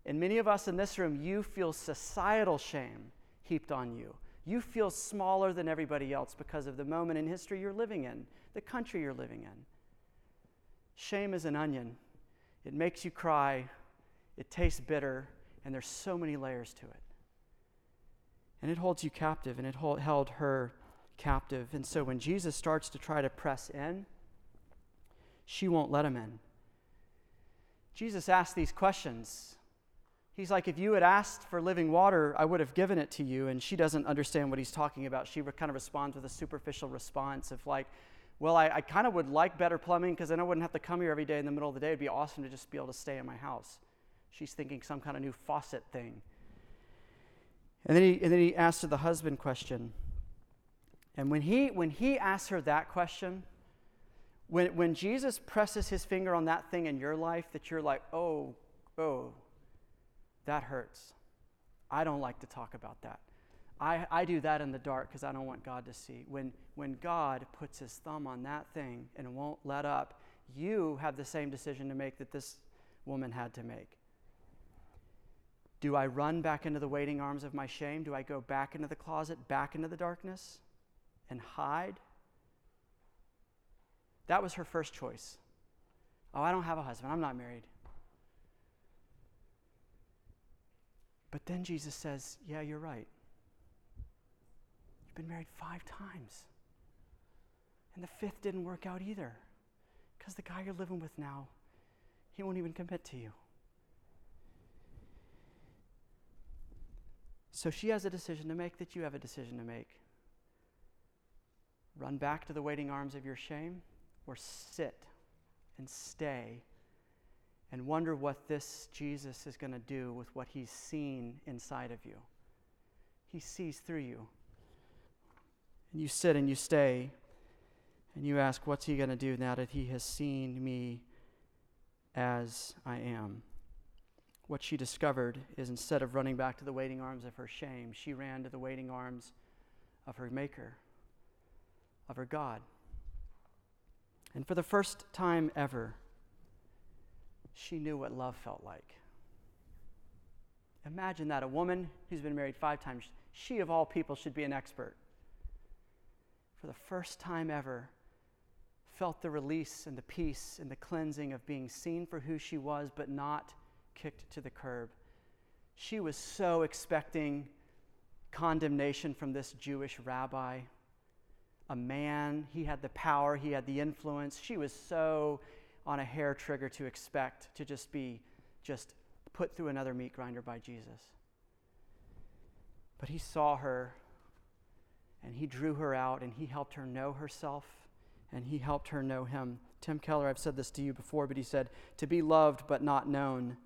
And 0.05 0.19
many 0.19 0.37
of 0.37 0.47
us 0.47 0.67
in 0.67 0.77
this 0.77 0.99
room, 0.99 1.15
you 1.21 1.41
feel 1.41 1.73
societal 1.73 2.57
shame 2.57 3.11
heaped 3.43 3.71
on 3.71 3.95
you. 3.95 4.13
You 4.45 4.61
feel 4.61 4.91
smaller 4.91 5.53
than 5.53 5.67
everybody 5.67 6.13
else 6.13 6.35
because 6.37 6.67
of 6.67 6.77
the 6.77 6.85
moment 6.85 7.17
in 7.17 7.27
history 7.27 7.59
you're 7.59 7.73
living 7.73 8.03
in, 8.03 8.27
the 8.53 8.61
country 8.61 9.01
you're 9.01 9.13
living 9.13 9.41
in. 9.41 9.65
Shame 10.95 11.33
is 11.33 11.45
an 11.45 11.55
onion. 11.55 11.95
It 12.63 12.73
makes 12.73 13.03
you 13.03 13.11
cry, 13.11 13.67
it 14.37 14.49
tastes 14.51 14.79
bitter, 14.79 15.27
and 15.63 15.73
there's 15.73 15.87
so 15.87 16.17
many 16.17 16.37
layers 16.37 16.73
to 16.75 16.85
it. 16.85 17.01
And 18.61 18.71
it 18.71 18.77
holds 18.77 19.03
you 19.03 19.09
captive, 19.09 19.57
and 19.57 19.67
it 19.67 19.75
hold, 19.75 19.99
held 19.99 20.29
her 20.29 20.73
captive. 21.17 21.69
And 21.73 21.85
so 21.85 22.03
when 22.03 22.19
Jesus 22.19 22.55
starts 22.55 22.89
to 22.89 22.97
try 22.97 23.21
to 23.21 23.29
press 23.29 23.69
in, 23.69 24.05
she 25.45 25.67
won't 25.67 25.91
let 25.91 26.05
him 26.05 26.15
in. 26.15 26.39
Jesus 27.93 28.29
asked 28.29 28.55
these 28.55 28.71
questions. 28.71 29.54
He's 30.35 30.51
like, 30.51 30.67
if 30.67 30.77
you 30.77 30.93
had 30.93 31.03
asked 31.03 31.43
for 31.49 31.61
living 31.61 31.91
water, 31.91 32.35
I 32.37 32.43
would 32.43 32.59
have 32.59 32.73
given 32.73 32.97
it 32.97 33.09
to 33.11 33.23
you. 33.23 33.47
And 33.47 33.63
she 33.63 33.75
doesn't 33.75 34.05
understand 34.05 34.49
what 34.49 34.59
he's 34.59 34.71
talking 34.71 35.05
about. 35.05 35.27
She 35.27 35.41
kind 35.41 35.69
of 35.69 35.73
responds 35.73 36.15
with 36.15 36.25
a 36.25 36.29
superficial 36.29 36.89
response 36.89 37.51
of, 37.51 37.65
like, 37.65 37.87
well, 38.39 38.57
I, 38.57 38.67
I 38.67 38.81
kind 38.81 39.07
of 39.07 39.13
would 39.13 39.29
like 39.29 39.57
better 39.57 39.77
plumbing 39.77 40.13
because 40.13 40.27
then 40.29 40.41
I 40.41 40.43
wouldn't 40.43 40.61
have 40.61 40.73
to 40.73 40.79
come 40.79 40.99
here 40.99 41.09
every 41.09 41.23
day 41.23 41.39
in 41.39 41.45
the 41.45 41.51
middle 41.51 41.69
of 41.69 41.75
the 41.75 41.79
day. 41.79 41.87
It'd 41.87 41.99
be 41.99 42.09
awesome 42.09 42.43
to 42.43 42.49
just 42.49 42.69
be 42.69 42.77
able 42.77 42.87
to 42.87 42.93
stay 42.93 43.17
in 43.17 43.25
my 43.25 43.37
house. 43.37 43.79
She's 44.31 44.51
thinking 44.51 44.81
some 44.81 44.99
kind 44.99 45.15
of 45.15 45.23
new 45.23 45.33
faucet 45.47 45.83
thing. 45.93 46.21
And 47.85 47.95
then 47.95 48.03
he, 48.03 48.19
and 48.21 48.31
then 48.31 48.39
he 48.39 48.53
asks 48.55 48.81
her 48.81 48.89
the 48.89 48.97
husband 48.97 49.39
question. 49.39 49.93
And 51.15 51.31
when 51.31 51.41
he, 51.43 51.67
when 51.67 51.91
he 51.91 52.19
asks 52.19 52.49
her 52.49 52.59
that 52.61 52.89
question, 52.89 53.43
when, 54.47 54.75
when 54.75 54.93
Jesus 54.93 55.39
presses 55.39 55.87
his 55.87 56.03
finger 56.03 56.35
on 56.35 56.45
that 56.45 56.69
thing 56.71 56.87
in 56.87 56.97
your 56.97 57.15
life 57.15 57.45
that 57.53 57.71
you're 57.71 57.81
like, 57.81 58.01
oh, 58.11 58.53
oh, 58.97 59.31
that 60.45 60.63
hurts. 60.63 61.13
I 61.91 62.03
don't 62.03 62.21
like 62.21 62.39
to 62.39 62.47
talk 62.47 62.73
about 62.73 63.01
that. 63.01 63.19
I, 63.79 64.07
I 64.09 64.25
do 64.25 64.39
that 64.41 64.61
in 64.61 64.71
the 64.71 64.79
dark 64.79 65.09
because 65.09 65.23
I 65.23 65.31
don't 65.31 65.45
want 65.45 65.63
God 65.63 65.85
to 65.85 65.93
see. 65.93 66.25
When, 66.27 66.53
when 66.75 66.97
God 67.01 67.45
puts 67.57 67.79
his 67.79 67.93
thumb 67.93 68.25
on 68.25 68.43
that 68.43 68.65
thing 68.73 69.09
and 69.15 69.35
won't 69.35 69.59
let 69.65 69.85
up, 69.85 70.19
you 70.55 70.97
have 71.01 71.17
the 71.17 71.25
same 71.25 71.49
decision 71.49 71.89
to 71.89 71.95
make 71.95 72.17
that 72.17 72.31
this 72.31 72.55
woman 73.05 73.31
had 73.31 73.53
to 73.55 73.63
make. 73.63 73.97
Do 75.81 75.95
I 75.95 76.07
run 76.07 76.41
back 76.41 76.65
into 76.65 76.79
the 76.79 76.87
waiting 76.87 77.19
arms 77.19 77.43
of 77.43 77.53
my 77.53 77.67
shame? 77.67 78.03
Do 78.03 78.15
I 78.15 78.21
go 78.21 78.41
back 78.41 78.75
into 78.75 78.87
the 78.87 78.95
closet, 78.95 79.47
back 79.47 79.75
into 79.75 79.87
the 79.87 79.97
darkness? 79.97 80.59
and 81.29 81.41
hide? 81.41 81.99
That 84.27 84.41
was 84.41 84.53
her 84.53 84.63
first 84.65 84.93
choice. 84.93 85.37
Oh, 86.33 86.41
I 86.41 86.51
don't 86.51 86.63
have 86.63 86.77
a 86.77 86.83
husband. 86.83 87.11
I'm 87.11 87.21
not 87.21 87.37
married. 87.37 87.63
But 91.35 91.45
then 91.47 91.65
Jesus 91.65 91.93
says, 91.93 92.37
Yeah, 92.47 92.61
you're 92.61 92.79
right. 92.79 93.05
You've 95.05 95.15
been 95.15 95.27
married 95.27 95.49
five 95.53 95.83
times. 95.83 96.45
And 97.93 98.01
the 98.01 98.07
fifth 98.07 98.41
didn't 98.41 98.63
work 98.63 98.85
out 98.85 99.01
either. 99.01 99.33
Because 100.17 100.35
the 100.35 100.43
guy 100.43 100.61
you're 100.63 100.73
living 100.73 101.01
with 101.01 101.11
now, 101.17 101.49
he 102.37 102.43
won't 102.43 102.57
even 102.57 102.71
commit 102.71 103.03
to 103.03 103.17
you. 103.17 103.33
So 107.51 107.69
she 107.69 107.89
has 107.89 108.05
a 108.05 108.09
decision 108.09 108.47
to 108.47 108.55
make 108.55 108.77
that 108.77 108.95
you 108.95 109.01
have 109.01 109.13
a 109.13 109.19
decision 109.19 109.57
to 109.57 109.63
make. 109.65 109.89
Run 111.99 112.15
back 112.15 112.47
to 112.47 112.53
the 112.53 112.61
waiting 112.61 112.89
arms 112.89 113.13
of 113.13 113.25
your 113.25 113.35
shame 113.35 113.81
or 114.25 114.37
sit 114.37 115.03
and 115.77 115.89
stay 115.89 116.61
and 117.71 117.85
wonder 117.85 118.15
what 118.15 118.47
this 118.47 118.87
Jesus 118.93 119.47
is 119.47 119.57
going 119.57 119.73
to 119.73 119.79
do 119.79 120.13
with 120.13 120.33
what 120.35 120.47
he's 120.47 120.69
seen 120.69 121.39
inside 121.45 121.91
of 121.91 122.05
you. 122.05 122.15
He 123.31 123.39
sees 123.39 123.79
through 123.79 123.99
you. 123.99 124.27
And 125.91 126.01
you 126.01 126.07
sit 126.07 126.35
and 126.35 126.47
you 126.47 126.55
stay 126.55 127.11
and 128.15 128.25
you 128.25 128.39
ask, 128.39 128.65
What's 128.65 128.85
he 128.85 128.97
going 128.97 129.09
to 129.09 129.15
do 129.15 129.35
now 129.37 129.55
that 129.55 129.69
he 129.69 129.85
has 129.87 130.03
seen 130.03 130.63
me 130.63 131.01
as 132.15 132.73
I 132.85 132.97
am. 132.97 133.43
What 134.47 134.63
she 134.63 134.77
discovered 134.77 135.39
is 135.57 135.69
instead 135.69 136.01
of 136.01 136.15
running 136.15 136.35
back 136.35 136.57
to 136.57 136.65
the 136.65 136.73
waiting 136.73 137.01
arms 137.01 137.25
of 137.25 137.35
her 137.35 137.47
shame, 137.47 137.91
she 137.93 138.13
ran 138.13 138.43
to 138.43 138.49
the 138.49 138.59
waiting 138.59 138.89
arms 138.89 139.33
of 140.07 140.17
her 140.17 140.29
Maker, 140.29 140.75
of 142.07 142.15
her 142.15 142.25
God. 142.25 142.61
And 144.33 144.47
for 144.47 144.55
the 144.55 144.63
first 144.63 145.05
time 145.13 145.51
ever, 145.55 145.95
she 147.55 147.79
knew 147.79 147.97
what 147.97 148.11
love 148.11 148.35
felt 148.35 148.61
like. 148.63 148.95
Imagine 150.85 151.29
that 151.29 151.41
a 151.41 151.47
woman 151.47 151.89
who's 152.09 152.21
been 152.21 152.35
married 152.35 152.55
five 152.55 152.79
times, 152.79 153.05
she 153.31 153.59
of 153.59 153.71
all 153.71 153.85
people 153.85 154.15
should 154.15 154.35
be 154.35 154.43
an 154.43 154.53
expert. 154.53 154.95
For 156.61 156.67
the 156.67 156.73
first 156.73 157.19
time 157.19 157.49
ever, 157.49 157.89
felt 158.93 159.21
the 159.21 159.29
release 159.29 159.87
and 159.87 159.97
the 159.97 160.03
peace 160.03 160.59
and 160.61 160.69
the 160.69 160.75
cleansing 160.75 161.33
of 161.33 161.45
being 161.45 161.67
seen 161.69 162.05
for 162.05 162.19
who 162.19 162.37
she 162.37 162.57
was, 162.57 162.91
but 162.95 163.09
not 163.09 163.53
kicked 163.95 164.29
to 164.31 164.41
the 164.41 164.49
curb. 164.49 164.89
She 165.75 165.99
was 165.99 166.15
so 166.15 166.61
expecting 166.61 167.47
condemnation 168.31 169.13
from 169.13 169.33
this 169.33 169.53
Jewish 169.53 169.99
rabbi, 169.99 170.59
a 171.69 171.75
man. 171.75 172.47
He 172.53 172.63
had 172.63 172.81
the 172.81 172.89
power, 172.89 173.35
he 173.35 173.51
had 173.51 173.65
the 173.65 173.79
influence. 173.79 174.39
She 174.39 174.57
was 174.57 174.71
so 174.71 175.39
on 175.85 175.99
a 175.99 176.05
hair 176.05 176.33
trigger 176.33 176.69
to 176.69 176.85
expect 176.85 177.53
to 177.55 177.65
just 177.65 177.91
be 177.91 178.21
just 178.63 178.93
put 179.33 179.55
through 179.55 179.67
another 179.67 179.93
meat 179.93 180.13
grinder 180.13 180.41
by 180.41 180.57
Jesus. 180.59 181.01
But 182.97 183.09
he 183.09 183.17
saw 183.17 183.57
her 183.57 183.93
and 185.23 185.35
he 185.35 185.45
drew 185.45 185.75
her 185.75 185.93
out 185.93 186.21
and 186.21 186.33
he 186.33 186.45
helped 186.45 186.75
her 186.75 186.85
know 186.85 187.13
herself 187.13 187.65
and 188.31 188.45
he 188.45 188.57
helped 188.57 188.89
her 188.89 189.03
know 189.03 189.25
him. 189.25 189.59
Tim 189.81 189.99
Keller, 189.99 190.27
I've 190.27 190.39
said 190.39 190.55
this 190.55 190.71
to 190.71 190.81
you 190.81 190.93
before, 190.93 191.27
but 191.27 191.37
he 191.37 191.43
said, 191.43 191.69
To 191.97 192.07
be 192.07 192.21
loved 192.21 192.65
but 192.67 192.81
not 192.81 193.07
known. 193.07 193.57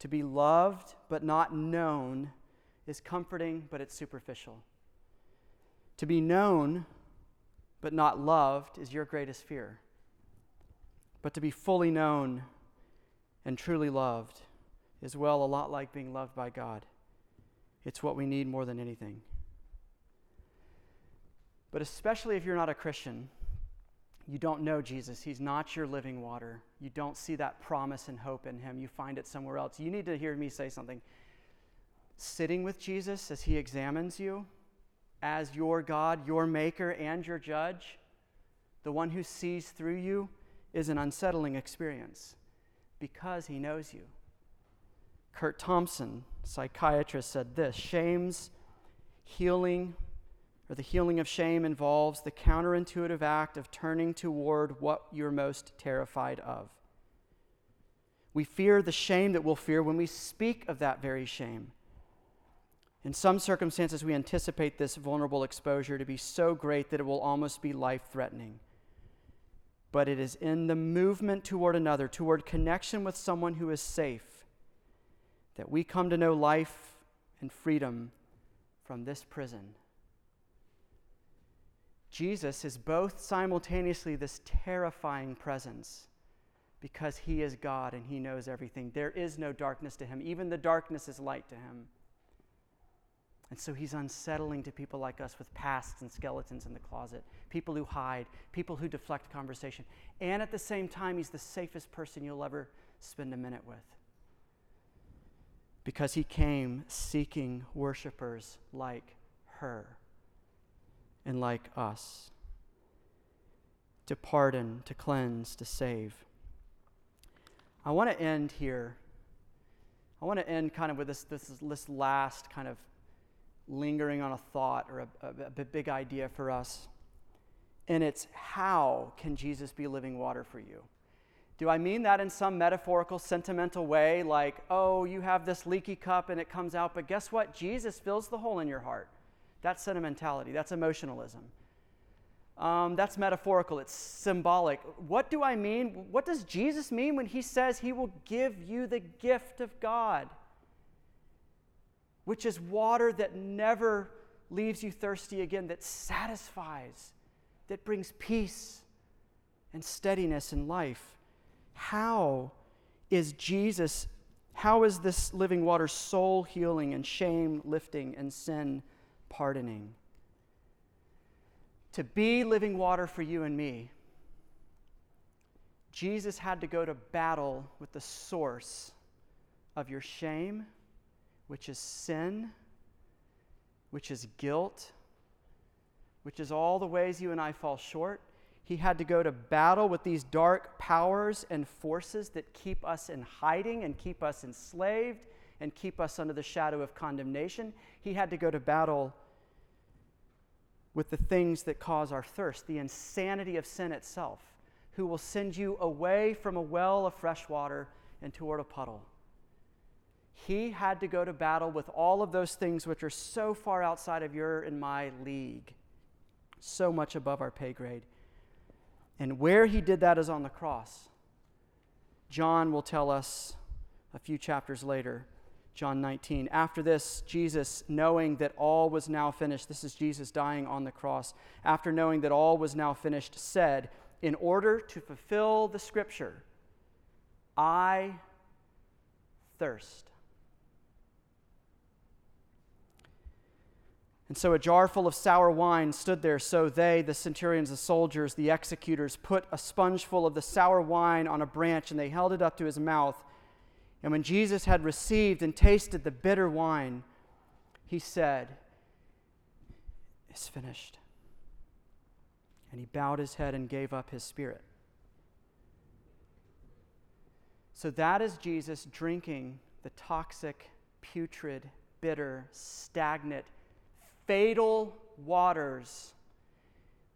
To 0.00 0.08
be 0.08 0.22
loved 0.22 0.94
but 1.08 1.24
not 1.24 1.54
known 1.54 2.30
is 2.86 3.00
comforting, 3.00 3.64
but 3.70 3.80
it's 3.80 3.94
superficial. 3.94 4.62
To 5.96 6.06
be 6.06 6.20
known 6.20 6.86
but 7.80 7.92
not 7.92 8.20
loved 8.20 8.78
is 8.78 8.92
your 8.92 9.04
greatest 9.04 9.42
fear. 9.42 9.80
But 11.24 11.32
to 11.32 11.40
be 11.40 11.50
fully 11.50 11.90
known 11.90 12.42
and 13.46 13.56
truly 13.56 13.88
loved 13.88 14.42
is, 15.00 15.16
well, 15.16 15.42
a 15.42 15.46
lot 15.46 15.70
like 15.70 15.90
being 15.90 16.12
loved 16.12 16.34
by 16.34 16.50
God. 16.50 16.84
It's 17.86 18.02
what 18.02 18.14
we 18.14 18.26
need 18.26 18.46
more 18.46 18.66
than 18.66 18.78
anything. 18.78 19.22
But 21.72 21.80
especially 21.80 22.36
if 22.36 22.44
you're 22.44 22.56
not 22.56 22.68
a 22.68 22.74
Christian, 22.74 23.30
you 24.28 24.36
don't 24.36 24.60
know 24.60 24.82
Jesus. 24.82 25.22
He's 25.22 25.40
not 25.40 25.74
your 25.74 25.86
living 25.86 26.20
water. 26.20 26.60
You 26.78 26.90
don't 26.90 27.16
see 27.16 27.36
that 27.36 27.58
promise 27.58 28.08
and 28.08 28.18
hope 28.18 28.46
in 28.46 28.58
him. 28.58 28.78
You 28.78 28.88
find 28.88 29.16
it 29.16 29.26
somewhere 29.26 29.56
else. 29.56 29.80
You 29.80 29.90
need 29.90 30.04
to 30.04 30.18
hear 30.18 30.36
me 30.36 30.50
say 30.50 30.68
something. 30.68 31.00
Sitting 32.18 32.64
with 32.64 32.78
Jesus 32.78 33.30
as 33.30 33.40
he 33.40 33.56
examines 33.56 34.20
you 34.20 34.44
as 35.22 35.54
your 35.54 35.80
God, 35.80 36.26
your 36.26 36.46
maker, 36.46 36.90
and 36.90 37.26
your 37.26 37.38
judge, 37.38 37.98
the 38.82 38.92
one 38.92 39.08
who 39.08 39.22
sees 39.22 39.70
through 39.70 39.96
you, 39.96 40.28
is 40.74 40.90
an 40.90 40.98
unsettling 40.98 41.54
experience 41.54 42.36
because 42.98 43.46
he 43.46 43.58
knows 43.58 43.94
you. 43.94 44.02
Curt 45.32 45.58
Thompson, 45.58 46.24
psychiatrist, 46.42 47.30
said 47.30 47.56
this 47.56 47.74
shame's 47.74 48.50
healing 49.24 49.94
or 50.68 50.74
the 50.74 50.82
healing 50.82 51.20
of 51.20 51.28
shame 51.28 51.64
involves 51.64 52.20
the 52.20 52.30
counterintuitive 52.30 53.22
act 53.22 53.56
of 53.56 53.70
turning 53.70 54.14
toward 54.14 54.80
what 54.80 55.02
you're 55.12 55.30
most 55.30 55.72
terrified 55.78 56.40
of. 56.40 56.68
We 58.32 58.44
fear 58.44 58.82
the 58.82 58.92
shame 58.92 59.32
that 59.32 59.44
we'll 59.44 59.56
fear 59.56 59.82
when 59.82 59.96
we 59.96 60.06
speak 60.06 60.64
of 60.66 60.78
that 60.80 61.00
very 61.00 61.26
shame. 61.26 61.72
In 63.04 63.12
some 63.12 63.38
circumstances, 63.38 64.02
we 64.02 64.14
anticipate 64.14 64.78
this 64.78 64.96
vulnerable 64.96 65.44
exposure 65.44 65.98
to 65.98 66.04
be 66.06 66.16
so 66.16 66.54
great 66.54 66.90
that 66.90 67.00
it 67.00 67.06
will 67.06 67.20
almost 67.20 67.60
be 67.60 67.72
life 67.74 68.02
threatening. 68.10 68.58
But 69.94 70.08
it 70.08 70.18
is 70.18 70.34
in 70.34 70.66
the 70.66 70.74
movement 70.74 71.44
toward 71.44 71.76
another, 71.76 72.08
toward 72.08 72.44
connection 72.44 73.04
with 73.04 73.14
someone 73.14 73.54
who 73.54 73.70
is 73.70 73.80
safe, 73.80 74.44
that 75.54 75.70
we 75.70 75.84
come 75.84 76.10
to 76.10 76.16
know 76.16 76.32
life 76.32 76.96
and 77.40 77.52
freedom 77.52 78.10
from 78.82 79.04
this 79.04 79.22
prison. 79.22 79.76
Jesus 82.10 82.64
is 82.64 82.76
both 82.76 83.20
simultaneously 83.20 84.16
this 84.16 84.40
terrifying 84.44 85.36
presence 85.36 86.08
because 86.80 87.16
he 87.16 87.42
is 87.42 87.54
God 87.54 87.92
and 87.92 88.04
he 88.04 88.18
knows 88.18 88.48
everything. 88.48 88.90
There 88.92 89.12
is 89.12 89.38
no 89.38 89.52
darkness 89.52 89.94
to 89.98 90.06
him, 90.06 90.20
even 90.24 90.48
the 90.48 90.58
darkness 90.58 91.08
is 91.08 91.20
light 91.20 91.48
to 91.50 91.54
him. 91.54 91.86
And 93.50 93.58
so 93.58 93.74
he's 93.74 93.94
unsettling 93.94 94.62
to 94.64 94.72
people 94.72 94.98
like 94.98 95.20
us 95.20 95.38
with 95.38 95.52
pasts 95.54 96.02
and 96.02 96.10
skeletons 96.10 96.66
in 96.66 96.72
the 96.72 96.80
closet, 96.80 97.22
people 97.50 97.74
who 97.74 97.84
hide, 97.84 98.26
people 98.52 98.74
who 98.74 98.88
deflect 98.88 99.30
conversation. 99.32 99.84
And 100.20 100.42
at 100.42 100.50
the 100.50 100.58
same 100.58 100.88
time, 100.88 101.18
he's 101.18 101.28
the 101.28 101.38
safest 101.38 101.92
person 101.92 102.24
you'll 102.24 102.42
ever 102.42 102.68
spend 103.00 103.32
a 103.34 103.36
minute 103.36 103.62
with. 103.66 103.76
Because 105.84 106.14
he 106.14 106.24
came 106.24 106.84
seeking 106.88 107.64
worshipers 107.74 108.58
like 108.72 109.16
her 109.58 109.98
and 111.26 111.40
like 111.40 111.70
us 111.76 112.30
to 114.06 114.16
pardon, 114.16 114.82
to 114.84 114.94
cleanse, 114.94 115.56
to 115.56 115.64
save. 115.64 116.24
I 117.84 117.90
want 117.90 118.10
to 118.10 118.20
end 118.20 118.52
here. 118.52 118.96
I 120.20 120.24
want 120.24 120.38
to 120.40 120.48
end 120.48 120.72
kind 120.74 120.90
of 120.90 120.98
with 120.98 121.06
this, 121.06 121.22
this, 121.24 121.52
this 121.60 121.88
last 121.88 122.50
kind 122.50 122.68
of 122.68 122.78
lingering 123.68 124.20
on 124.20 124.32
a 124.32 124.38
thought 124.38 124.86
or 124.90 125.00
a, 125.00 125.08
a, 125.22 125.60
a 125.60 125.64
big 125.64 125.88
idea 125.88 126.28
for 126.28 126.50
us. 126.50 126.88
And 127.88 128.02
it's 128.02 128.26
how 128.32 129.12
can 129.16 129.36
Jesus 129.36 129.72
be 129.72 129.86
living 129.86 130.18
water 130.18 130.44
for 130.44 130.58
you? 130.58 130.82
Do 131.56 131.68
I 131.68 131.78
mean 131.78 132.02
that 132.02 132.20
in 132.20 132.30
some 132.30 132.58
metaphorical, 132.58 133.18
sentimental 133.18 133.86
way, 133.86 134.22
like, 134.22 134.56
oh, 134.70 135.04
you 135.04 135.20
have 135.20 135.46
this 135.46 135.66
leaky 135.66 135.94
cup 135.94 136.28
and 136.28 136.40
it 136.40 136.48
comes 136.48 136.74
out, 136.74 136.94
but 136.94 137.06
guess 137.06 137.30
what? 137.30 137.54
Jesus 137.54 137.98
fills 137.98 138.28
the 138.28 138.38
hole 138.38 138.58
in 138.58 138.66
your 138.66 138.80
heart. 138.80 139.08
That's 139.62 139.82
sentimentality, 139.82 140.52
that's 140.52 140.72
emotionalism. 140.72 141.42
Um, 142.58 142.96
that's 142.96 143.18
metaphorical, 143.18 143.78
it's 143.78 143.92
symbolic. 143.92 144.80
What 145.08 145.30
do 145.30 145.42
I 145.42 145.56
mean? 145.56 146.06
What 146.10 146.26
does 146.26 146.44
Jesus 146.44 146.90
mean 146.92 147.16
when 147.16 147.26
he 147.26 147.42
says 147.42 147.78
he 147.78 147.92
will 147.92 148.12
give 148.24 148.62
you 148.62 148.86
the 148.86 149.00
gift 149.00 149.60
of 149.60 149.78
God, 149.80 150.28
which 152.24 152.46
is 152.46 152.60
water 152.60 153.12
that 153.12 153.34
never 153.34 154.10
leaves 154.50 154.82
you 154.82 154.90
thirsty 154.90 155.40
again, 155.40 155.66
that 155.68 155.82
satisfies, 155.82 157.12
that 157.68 157.84
brings 157.84 158.12
peace 158.18 158.80
and 159.72 159.84
steadiness 159.84 160.52
in 160.52 160.68
life? 160.68 161.16
How 161.74 162.52
is 163.10 163.32
Jesus, 163.32 164.06
how 164.52 164.84
is 164.84 165.00
this 165.00 165.34
living 165.34 165.64
water 165.64 165.88
soul 165.88 166.42
healing 166.42 166.94
and 166.94 167.06
shame 167.06 167.60
lifting 167.64 168.14
and 168.16 168.32
sin? 168.32 168.82
pardoning. 169.34 169.92
To 171.94 172.04
be 172.04 172.44
living 172.44 172.78
water 172.78 173.08
for 173.08 173.22
you 173.22 173.42
and 173.42 173.56
me, 173.56 173.90
Jesus 175.90 176.38
had 176.38 176.60
to 176.60 176.68
go 176.68 176.84
to 176.84 176.94
battle 176.94 177.68
with 177.80 177.92
the 177.92 178.00
source 178.00 178.92
of 179.74 179.90
your 179.90 180.00
shame, 180.00 180.66
which 181.48 181.68
is 181.68 181.78
sin, 181.78 182.50
which 183.90 184.10
is 184.10 184.26
guilt, 184.38 184.92
which 186.22 186.40
is 186.40 186.50
all 186.50 186.78
the 186.78 186.86
ways 186.86 187.20
you 187.20 187.32
and 187.32 187.40
I 187.40 187.52
fall 187.52 187.76
short. 187.76 188.20
He 188.64 188.76
had 188.76 188.96
to 188.98 189.04
go 189.04 189.22
to 189.22 189.30
battle 189.30 189.88
with 189.88 190.02
these 190.04 190.24
dark 190.24 190.78
powers 190.78 191.44
and 191.50 191.68
forces 191.68 192.30
that 192.30 192.52
keep 192.54 192.82
us 192.84 193.10
in 193.10 193.22
hiding 193.22 193.84
and 193.84 193.96
keep 193.96 194.22
us 194.22 194.42
enslaved 194.42 195.20
and 195.60 195.74
keep 195.74 196.00
us 196.00 196.18
under 196.18 196.32
the 196.32 196.42
shadow 196.42 196.80
of 196.80 196.94
condemnation. 196.94 197.74
He 198.00 198.14
had 198.14 198.30
to 198.30 198.36
go 198.36 198.50
to 198.50 198.58
battle 198.58 199.14
with 200.94 201.10
the 201.10 201.16
things 201.16 201.64
that 201.64 201.78
cause 201.78 202.10
our 202.10 202.22
thirst, 202.22 202.66
the 202.66 202.78
insanity 202.78 203.56
of 203.56 203.66
sin 203.66 203.92
itself, 203.92 204.40
who 204.92 205.06
will 205.06 205.18
send 205.18 205.56
you 205.56 205.76
away 205.80 206.34
from 206.34 206.56
a 206.56 206.62
well 206.62 207.06
of 207.06 207.14
fresh 207.14 207.48
water 207.48 207.88
and 208.22 208.32
toward 208.32 208.60
a 208.60 208.64
puddle. 208.64 209.02
He 210.34 210.70
had 210.70 211.00
to 211.00 211.06
go 211.06 211.24
to 211.24 211.32
battle 211.32 211.70
with 211.70 211.88
all 211.88 212.22
of 212.22 212.32
those 212.32 212.54
things 212.54 212.86
which 212.86 213.02
are 213.02 213.10
so 213.10 213.54
far 213.54 213.82
outside 213.82 214.22
of 214.22 214.34
your 214.34 214.62
and 214.62 214.78
my 214.78 215.10
league, 215.24 215.72
so 216.60 216.92
much 216.92 217.14
above 217.14 217.40
our 217.40 217.50
pay 217.50 217.72
grade. 217.72 218.02
And 219.18 219.38
where 219.38 219.66
he 219.66 219.80
did 219.80 220.00
that 220.00 220.18
is 220.18 220.28
on 220.28 220.42
the 220.42 220.48
cross. 220.48 221.08
John 222.28 222.72
will 222.72 222.82
tell 222.82 223.10
us 223.10 223.54
a 224.12 224.18
few 224.18 224.38
chapters 224.38 224.82
later 224.82 225.26
John 225.74 226.00
19. 226.00 226.48
After 226.52 226.82
this, 226.82 227.22
Jesus, 227.26 227.82
knowing 227.88 228.36
that 228.36 228.52
all 228.56 228.88
was 228.90 229.08
now 229.08 229.32
finished, 229.32 229.66
this 229.66 229.82
is 229.82 229.94
Jesus 229.94 230.30
dying 230.30 230.66
on 230.66 230.84
the 230.84 230.92
cross, 230.92 231.34
after 231.64 231.90
knowing 231.90 232.20
that 232.20 232.30
all 232.30 232.56
was 232.56 232.76
now 232.76 232.94
finished, 232.94 233.38
said, 233.38 233.90
In 234.22 234.36
order 234.36 234.80
to 234.80 235.00
fulfill 235.00 235.66
the 235.66 235.80
scripture, 235.80 236.44
I 237.56 238.14
thirst. 239.58 240.10
And 244.34 244.38
so 244.40 244.52
a 244.52 244.58
jar 244.58 244.88
full 244.88 245.06
of 245.06 245.14
sour 245.14 245.48
wine 245.48 245.92
stood 245.92 246.20
there. 246.20 246.40
So 246.40 246.68
they, 246.68 247.02
the 247.02 247.14
centurions, 247.14 247.70
the 247.70 247.76
soldiers, 247.76 248.34
the 248.34 248.50
executors, 248.50 249.14
put 249.14 249.44
a 249.52 249.56
sponge 249.56 250.06
full 250.06 250.26
of 250.26 250.34
the 250.34 250.42
sour 250.42 250.80
wine 250.80 251.28
on 251.28 251.40
a 251.40 251.46
branch 251.46 251.92
and 251.92 252.00
they 252.00 252.08
held 252.08 252.32
it 252.32 252.42
up 252.42 252.56
to 252.56 252.64
his 252.64 252.76
mouth. 252.76 253.14
And 254.02 254.10
when 254.10 254.24
Jesus 254.24 254.64
had 254.64 254.82
received 254.82 255.40
and 255.40 255.54
tasted 255.54 256.02
the 256.02 256.10
bitter 256.10 256.50
wine, 256.50 257.04
he 257.86 258.00
said, 258.00 258.48
It's 260.28 260.48
finished. 260.48 260.98
And 262.72 262.80
he 262.80 262.86
bowed 262.86 263.20
his 263.20 263.34
head 263.34 263.54
and 263.54 263.68
gave 263.68 263.92
up 263.92 264.10
his 264.10 264.24
spirit. 264.24 264.62
So 267.72 267.88
that 267.92 268.20
is 268.20 268.36
Jesus 268.38 268.84
drinking 268.90 269.60
the 269.84 269.90
toxic, 269.90 270.70
putrid, 271.02 271.70
bitter, 272.00 272.46
stagnant, 272.50 273.44
fatal 274.26 274.96
waters 275.24 276.12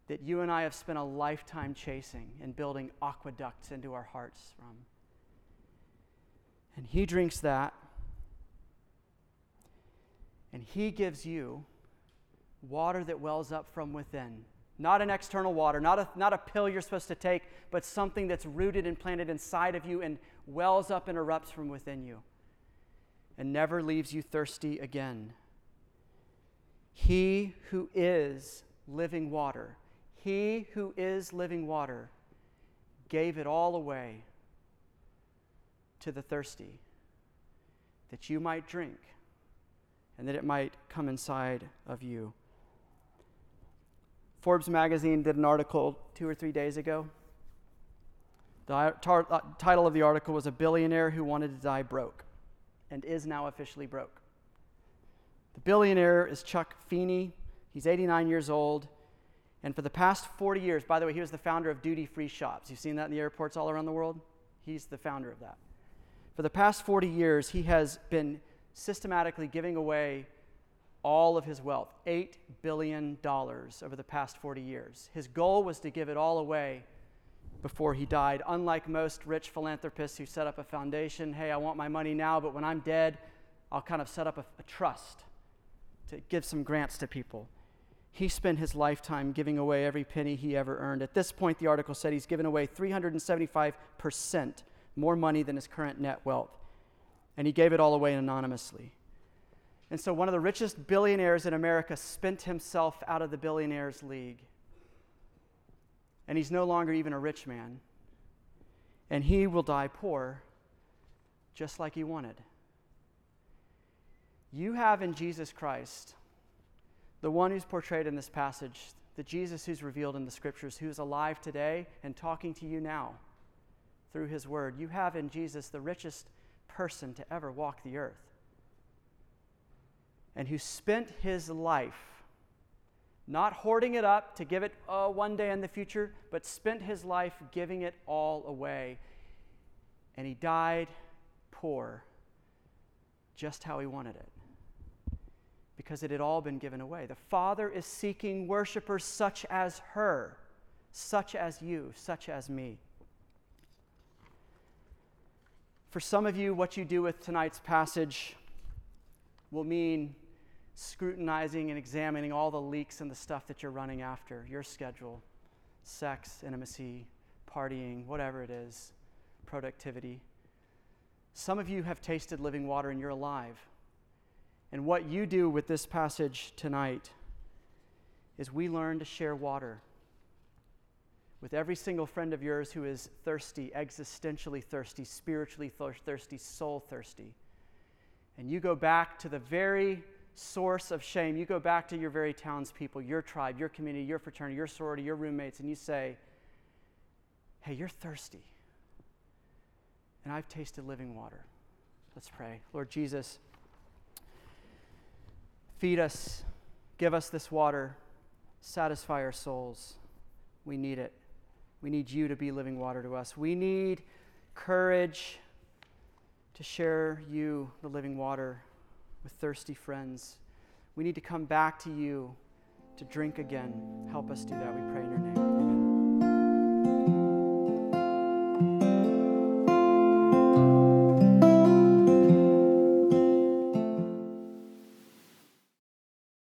that 0.09 0.23
you 0.23 0.41
and 0.41 0.51
I 0.51 0.63
have 0.63 0.75
spent 0.75 0.99
a 0.99 1.03
lifetime 1.03 1.75
chasing 1.75 2.31
and 2.43 2.57
building 2.57 2.91
aqueducts 3.03 3.71
into 3.71 3.95
our 3.95 4.05
hearts 4.05 4.55
from. 4.59 4.75
And 6.77 6.87
he 6.87 7.07
drinks 7.07 7.41
that, 7.41 7.75
and 10.53 10.63
he 10.63 10.91
gives 10.91 11.27
you 11.27 11.65
water 12.63 13.05
that 13.05 13.21
wells 13.21 13.53
up 13.53 13.73
from 13.75 13.93
within. 13.93 14.45
Not 14.79 15.03
an 15.03 15.11
external 15.11 15.53
water, 15.53 15.81
not 15.81 15.99
a, 15.99 16.09
not 16.15 16.33
a 16.33 16.39
pill 16.39 16.69
you're 16.69 16.81
supposed 16.81 17.09
to 17.09 17.15
take, 17.17 17.43
but 17.71 17.85
something 17.85 18.29
that's 18.29 18.47
rooted 18.47 18.87
and 18.87 18.99
planted 18.99 19.29
inside 19.29 19.75
of 19.75 19.85
you 19.85 20.03
and 20.03 20.19
wells 20.47 20.91
up 20.91 21.09
and 21.09 21.19
erupts 21.19 21.51
from 21.51 21.69
within 21.69 22.05
you 22.05 22.23
and 23.37 23.53
never 23.53 23.83
leaves 23.83 24.13
you 24.13 24.23
thirsty 24.23 24.79
again. 24.79 25.33
He 27.01 27.55
who 27.71 27.89
is 27.95 28.65
living 28.89 29.31
water, 29.31 29.77
he 30.17 30.67
who 30.75 30.93
is 30.97 31.33
living 31.33 31.67
water, 31.69 32.11
gave 33.09 33.39
it 33.39 33.47
all 33.47 33.77
away 33.77 34.25
to 36.01 36.11
the 36.11 36.21
thirsty, 36.21 36.81
that 38.11 38.29
you 38.29 38.41
might 38.41 38.67
drink 38.67 38.99
and 40.19 40.27
that 40.27 40.35
it 40.35 40.45
might 40.45 40.75
come 40.89 41.09
inside 41.09 41.65
of 41.87 42.03
you. 42.03 42.33
Forbes 44.41 44.69
magazine 44.69 45.23
did 45.23 45.37
an 45.37 45.45
article 45.45 45.97
two 46.17 46.29
or 46.29 46.35
three 46.35 46.53
days 46.53 46.77
ago. 46.77 47.09
The 48.67 48.95
tar- 49.01 49.27
uh, 49.31 49.41
title 49.57 49.87
of 49.87 49.95
the 49.95 50.03
article 50.03 50.35
was 50.35 50.47
A 50.47 50.53
Billionaire 50.53 51.11
Who 51.11 51.23
Wanted 51.23 51.57
to 51.57 51.63
Die 51.63 51.83
Broke 51.85 52.25
and 52.91 53.05
is 53.05 53.25
now 53.25 53.47
officially 53.47 53.87
broke. 53.87 54.21
The 55.55 55.61
billionaire 55.61 56.27
is 56.27 56.43
Chuck 56.43 56.77
Feeney. 56.89 57.33
He's 57.73 57.87
89 57.87 58.29
years 58.29 58.51
old. 58.51 58.89
And 59.63 59.75
for 59.75 59.83
the 59.83 59.91
past 59.91 60.27
40 60.39 60.61
years, 60.61 60.85
by 60.85 61.01
the 61.01 61.07
way, 61.07 61.13
he 61.13 61.21
was 61.21 61.31
the 61.31 61.39
founder 61.39 61.71
of 61.71 61.83
duty 61.83 62.07
free 62.07 62.29
shops. 62.29 62.71
You've 62.71 62.79
seen 62.79 62.97
that 62.97 63.07
in 63.07 63.11
the 63.11 63.21
airports 63.21 63.57
all 63.57 63.69
around 63.69 63.87
the 63.87 63.93
world? 63.93 64.21
He's 64.65 64.87
the 64.87 64.99
founder 64.99 65.31
of 65.31 65.41
that. 65.41 65.57
For 66.37 66.43
the 66.43 66.51
past 66.51 66.85
40 66.85 67.09
years, 67.09 67.49
he 67.49 67.63
has 67.65 67.99
been 68.11 68.41
systematically 68.73 69.49
giving 69.49 69.75
away 69.75 70.27
all 71.03 71.37
of 71.37 71.45
his 71.45 71.61
wealth 71.61 71.93
$8 72.07 72.35
billion 72.63 73.19
over 73.25 73.97
the 73.97 74.05
past 74.05 74.39
40 74.39 74.61
years. 74.61 75.11
His 75.15 75.27
goal 75.27 75.65
was 75.65 75.81
to 75.81 75.91
give 75.91 76.09
it 76.09 76.17
all 76.17 76.39
away 76.39 76.85
before 77.63 77.95
he 77.95 78.07
died. 78.07 78.43
Unlike 78.47 78.89
most 78.89 79.27
rich 79.27 79.51
philanthropists 79.51 80.19
who 80.19 80.27
set 80.27 80.47
up 80.47 80.59
a 80.59 80.65
foundation, 80.65 81.33
hey, 81.33 81.51
I 81.51 81.57
want 81.57 81.77
my 81.77 81.89
money 81.89 82.15
now, 82.15 82.39
but 82.39 82.55
when 82.55 82.63
I'm 82.63 82.81
dead, 82.81 83.19
I'll 83.73 83.83
kind 83.83 84.01
of 84.01 84.09
set 84.09 84.27
up 84.27 84.39
a, 84.39 84.45
a 84.59 84.63
trust 84.63 85.25
to 86.11 86.21
give 86.29 86.45
some 86.45 86.63
grants 86.63 86.99
to 86.99 87.07
people. 87.07 87.49
He 88.13 88.29
spent 88.29 88.59
his 88.59 88.75
lifetime 88.75 89.33
giving 89.33 89.59
away 89.59 89.85
every 89.85 90.05
penny 90.05 90.35
he 90.35 90.57
ever 90.57 90.79
earned. 90.79 91.03
At 91.03 91.15
this 91.15 91.31
point, 91.31 91.59
the 91.59 91.69
article 91.69 91.95
said 91.95 92.13
he's 92.13 92.27
given 92.27 92.47
away 92.47 92.67
375% 92.67 94.63
more 94.97 95.15
money 95.15 95.43
than 95.43 95.55
his 95.55 95.69
current 95.69 96.01
net 96.01 96.21
wealth. 96.25 96.51
And 97.37 97.47
he 97.47 97.53
gave 97.53 97.73
it 97.73 97.79
all 97.79 97.95
away 97.95 98.15
anonymously. 98.15 98.93
And 99.91 100.01
so, 100.01 100.13
one 100.13 100.29
of 100.29 100.33
the 100.33 100.41
richest 100.41 100.87
billionaires 100.87 101.47
in 101.47 101.55
America 101.55 101.97
spent 101.97 102.43
himself 102.43 103.03
out 103.07 103.23
of 103.23 103.31
the 103.31 103.39
billionaires' 103.39 104.03
league. 104.03 104.39
And 106.27 106.37
he's 106.37 106.51
no 106.51 106.65
longer 106.65 106.93
even 106.93 107.13
a 107.13 107.19
rich 107.19 107.47
man. 107.47 107.81
And 109.09 109.25
he 109.25 109.47
will 109.47 109.63
die 109.63 109.89
poor, 109.89 110.43
just 111.55 111.79
like 111.79 111.95
he 111.95 112.05
wanted. 112.05 112.37
You 114.53 114.73
have 114.73 115.03
in 115.03 115.15
Jesus 115.15 115.53
Christ, 115.53 116.15
the 117.21 117.31
one 117.31 117.51
who's 117.51 117.65
portrayed 117.65 118.07
in 118.07 118.17
this 118.17 118.31
passage, 118.31 118.81
the 119.17 119.23
Jesus 119.23 119.67
who's 119.67 119.83
revealed 119.83 120.17
in 120.17 120.25
the 120.25 120.31
scriptures, 120.31 120.79
who's 120.79 120.99
alive 120.99 121.41
today 121.41 121.87
and 122.03 122.17
talking 122.17 122.55
to 122.55 122.67
you 122.67 122.81
now 122.81 123.13
through 124.13 124.29
his 124.29 124.49
word. 124.49 124.79
You 124.79 124.89
have 124.89 125.17
in 125.17 125.29
Jesus 125.29 125.69
the 125.69 125.81
richest 125.81 126.29
person 126.67 127.13
to 127.15 127.25
ever 127.33 127.53
walk 127.53 127.83
the 127.83 127.99
earth 127.99 128.15
and 130.35 130.49
who 130.49 130.57
spent 130.57 131.11
his 131.21 131.51
life 131.51 132.25
not 133.27 133.53
hoarding 133.53 133.95
it 133.95 134.05
up 134.05 134.37
to 134.37 134.45
give 134.45 134.63
it 134.63 134.73
uh, 134.89 135.09
one 135.09 135.37
day 135.37 135.51
in 135.51 135.61
the 135.61 135.69
future, 135.69 136.15
but 136.31 136.47
spent 136.47 136.81
his 136.81 137.05
life 137.05 137.35
giving 137.53 137.83
it 137.83 137.95
all 138.07 138.47
away. 138.47 138.99
And 140.17 140.27
he 140.27 140.33
died 140.33 140.89
poor, 141.51 142.03
just 143.37 143.65
how 143.65 143.81
he 143.81 143.87
wanted 143.87 144.17
it 144.17 144.29
because 145.79 146.03
it 146.03 146.11
had 146.11 146.21
all 146.21 146.43
been 146.43 146.59
given 146.59 146.83
away. 146.83 147.07
The 147.07 147.15
Father 147.15 147.69
is 147.69 147.87
seeking 147.87 148.49
worshipers 148.49 149.05
such 149.05 149.47
as 149.49 149.79
her, 149.93 150.37
such 150.91 151.37
as 151.37 151.63
you, 151.63 151.93
such 151.95 152.29
as 152.29 152.51
me. 152.51 152.79
For 155.91 156.01
some 156.01 156.27
of 156.27 156.37
you, 156.37 156.53
what 156.53 156.77
you 156.77 156.85
do 156.85 157.01
with 157.01 157.21
tonight's 157.21 157.61
passage 157.61 158.35
will 159.53 159.65
mean 159.65 160.15
scrutinizing 160.75 161.71
and 161.71 161.79
examining 161.79 162.33
all 162.33 162.51
the 162.51 162.61
leaks 162.61 163.01
and 163.01 163.11
the 163.11 163.15
stuff 163.15 163.47
that 163.47 163.63
you're 163.63 163.73
running 163.73 164.03
after 164.03 164.45
your 164.51 164.65
schedule, 164.65 165.23
sex, 165.85 166.43
intimacy, 166.45 167.07
partying, 167.49 168.05
whatever 168.05 168.43
it 168.43 168.51
is, 168.51 168.93
productivity. 169.47 170.21
Some 171.35 171.61
of 171.61 171.69
you 171.69 171.85
have 171.85 172.01
tasted 172.01 172.41
living 172.41 172.67
water 172.67 172.91
and 172.91 173.01
you're 173.01 173.11
alive. 173.11 173.57
And 174.73 174.85
what 174.85 175.07
you 175.07 175.27
do 175.27 175.49
with 175.49 175.67
this 175.67 175.87
passage 175.87 176.53
tonight 176.57 177.11
is 178.37 178.53
we 178.53 178.69
learn 178.69 178.99
to 178.99 179.05
share 179.05 179.35
water 179.35 179.81
with 181.41 181.55
every 181.55 181.77
single 181.77 182.07
friend 182.07 182.35
of 182.35 182.43
yours 182.43 182.73
who 182.73 182.85
is 182.85 183.11
thirsty, 183.25 183.71
existentially 183.75 184.63
thirsty, 184.63 185.05
spiritually 185.05 185.71
thirsty, 186.05 186.37
soul 186.37 186.81
thirsty. 186.91 187.33
And 188.37 188.51
you 188.51 188.61
go 188.61 188.75
back 188.75 189.19
to 189.21 189.29
the 189.29 189.39
very 189.39 190.03
source 190.35 190.91
of 190.91 191.03
shame. 191.03 191.37
You 191.37 191.47
go 191.47 191.59
back 191.59 191.89
to 191.89 191.97
your 191.97 192.11
very 192.11 192.33
townspeople, 192.33 193.03
your 193.03 193.23
tribe, 193.23 193.59
your 193.59 193.69
community, 193.69 194.05
your 194.05 194.19
fraternity, 194.19 194.57
your 194.57 194.67
sorority, 194.67 195.03
your 195.03 195.17
roommates, 195.17 195.61
and 195.61 195.69
you 195.69 195.75
say, 195.75 196.17
Hey, 197.61 197.75
you're 197.75 197.89
thirsty. 197.89 198.45
And 200.25 200.33
I've 200.33 200.49
tasted 200.49 200.87
living 200.87 201.15
water. 201.15 201.45
Let's 202.15 202.29
pray. 202.29 202.61
Lord 202.73 202.91
Jesus, 202.91 203.39
Feed 205.79 205.99
us, 206.01 206.43
give 206.99 207.15
us 207.15 207.31
this 207.31 207.53
water, 207.53 207.97
satisfy 208.61 209.23
our 209.23 209.33
souls. 209.33 209.95
We 210.65 210.77
need 210.77 210.99
it. 210.99 211.13
We 211.83 211.91
need 211.91 212.11
you 212.11 212.27
to 212.27 212.37
be 212.37 212.51
living 212.51 212.79
water 212.79 213.03
to 213.03 213.15
us. 213.15 213.37
We 213.37 213.55
need 213.55 214.03
courage 214.55 215.39
to 216.55 216.63
share 216.65 217.23
you, 217.31 217.71
the 217.83 217.89
living 217.89 218.19
water, 218.19 218.61
with 219.23 219.33
thirsty 219.35 219.75
friends. 219.75 220.37
We 220.97 221.05
need 221.05 221.15
to 221.15 221.21
come 221.21 221.45
back 221.45 221.79
to 221.85 221.91
you 221.91 222.35
to 222.97 223.05
drink 223.05 223.39
again. 223.39 224.09
Help 224.11 224.31
us 224.33 224.45
do 224.45 224.55
that, 224.55 224.75
we 224.75 224.81
pray 224.93 225.05
in 225.05 225.11
your 225.11 225.19
name. 225.21 225.58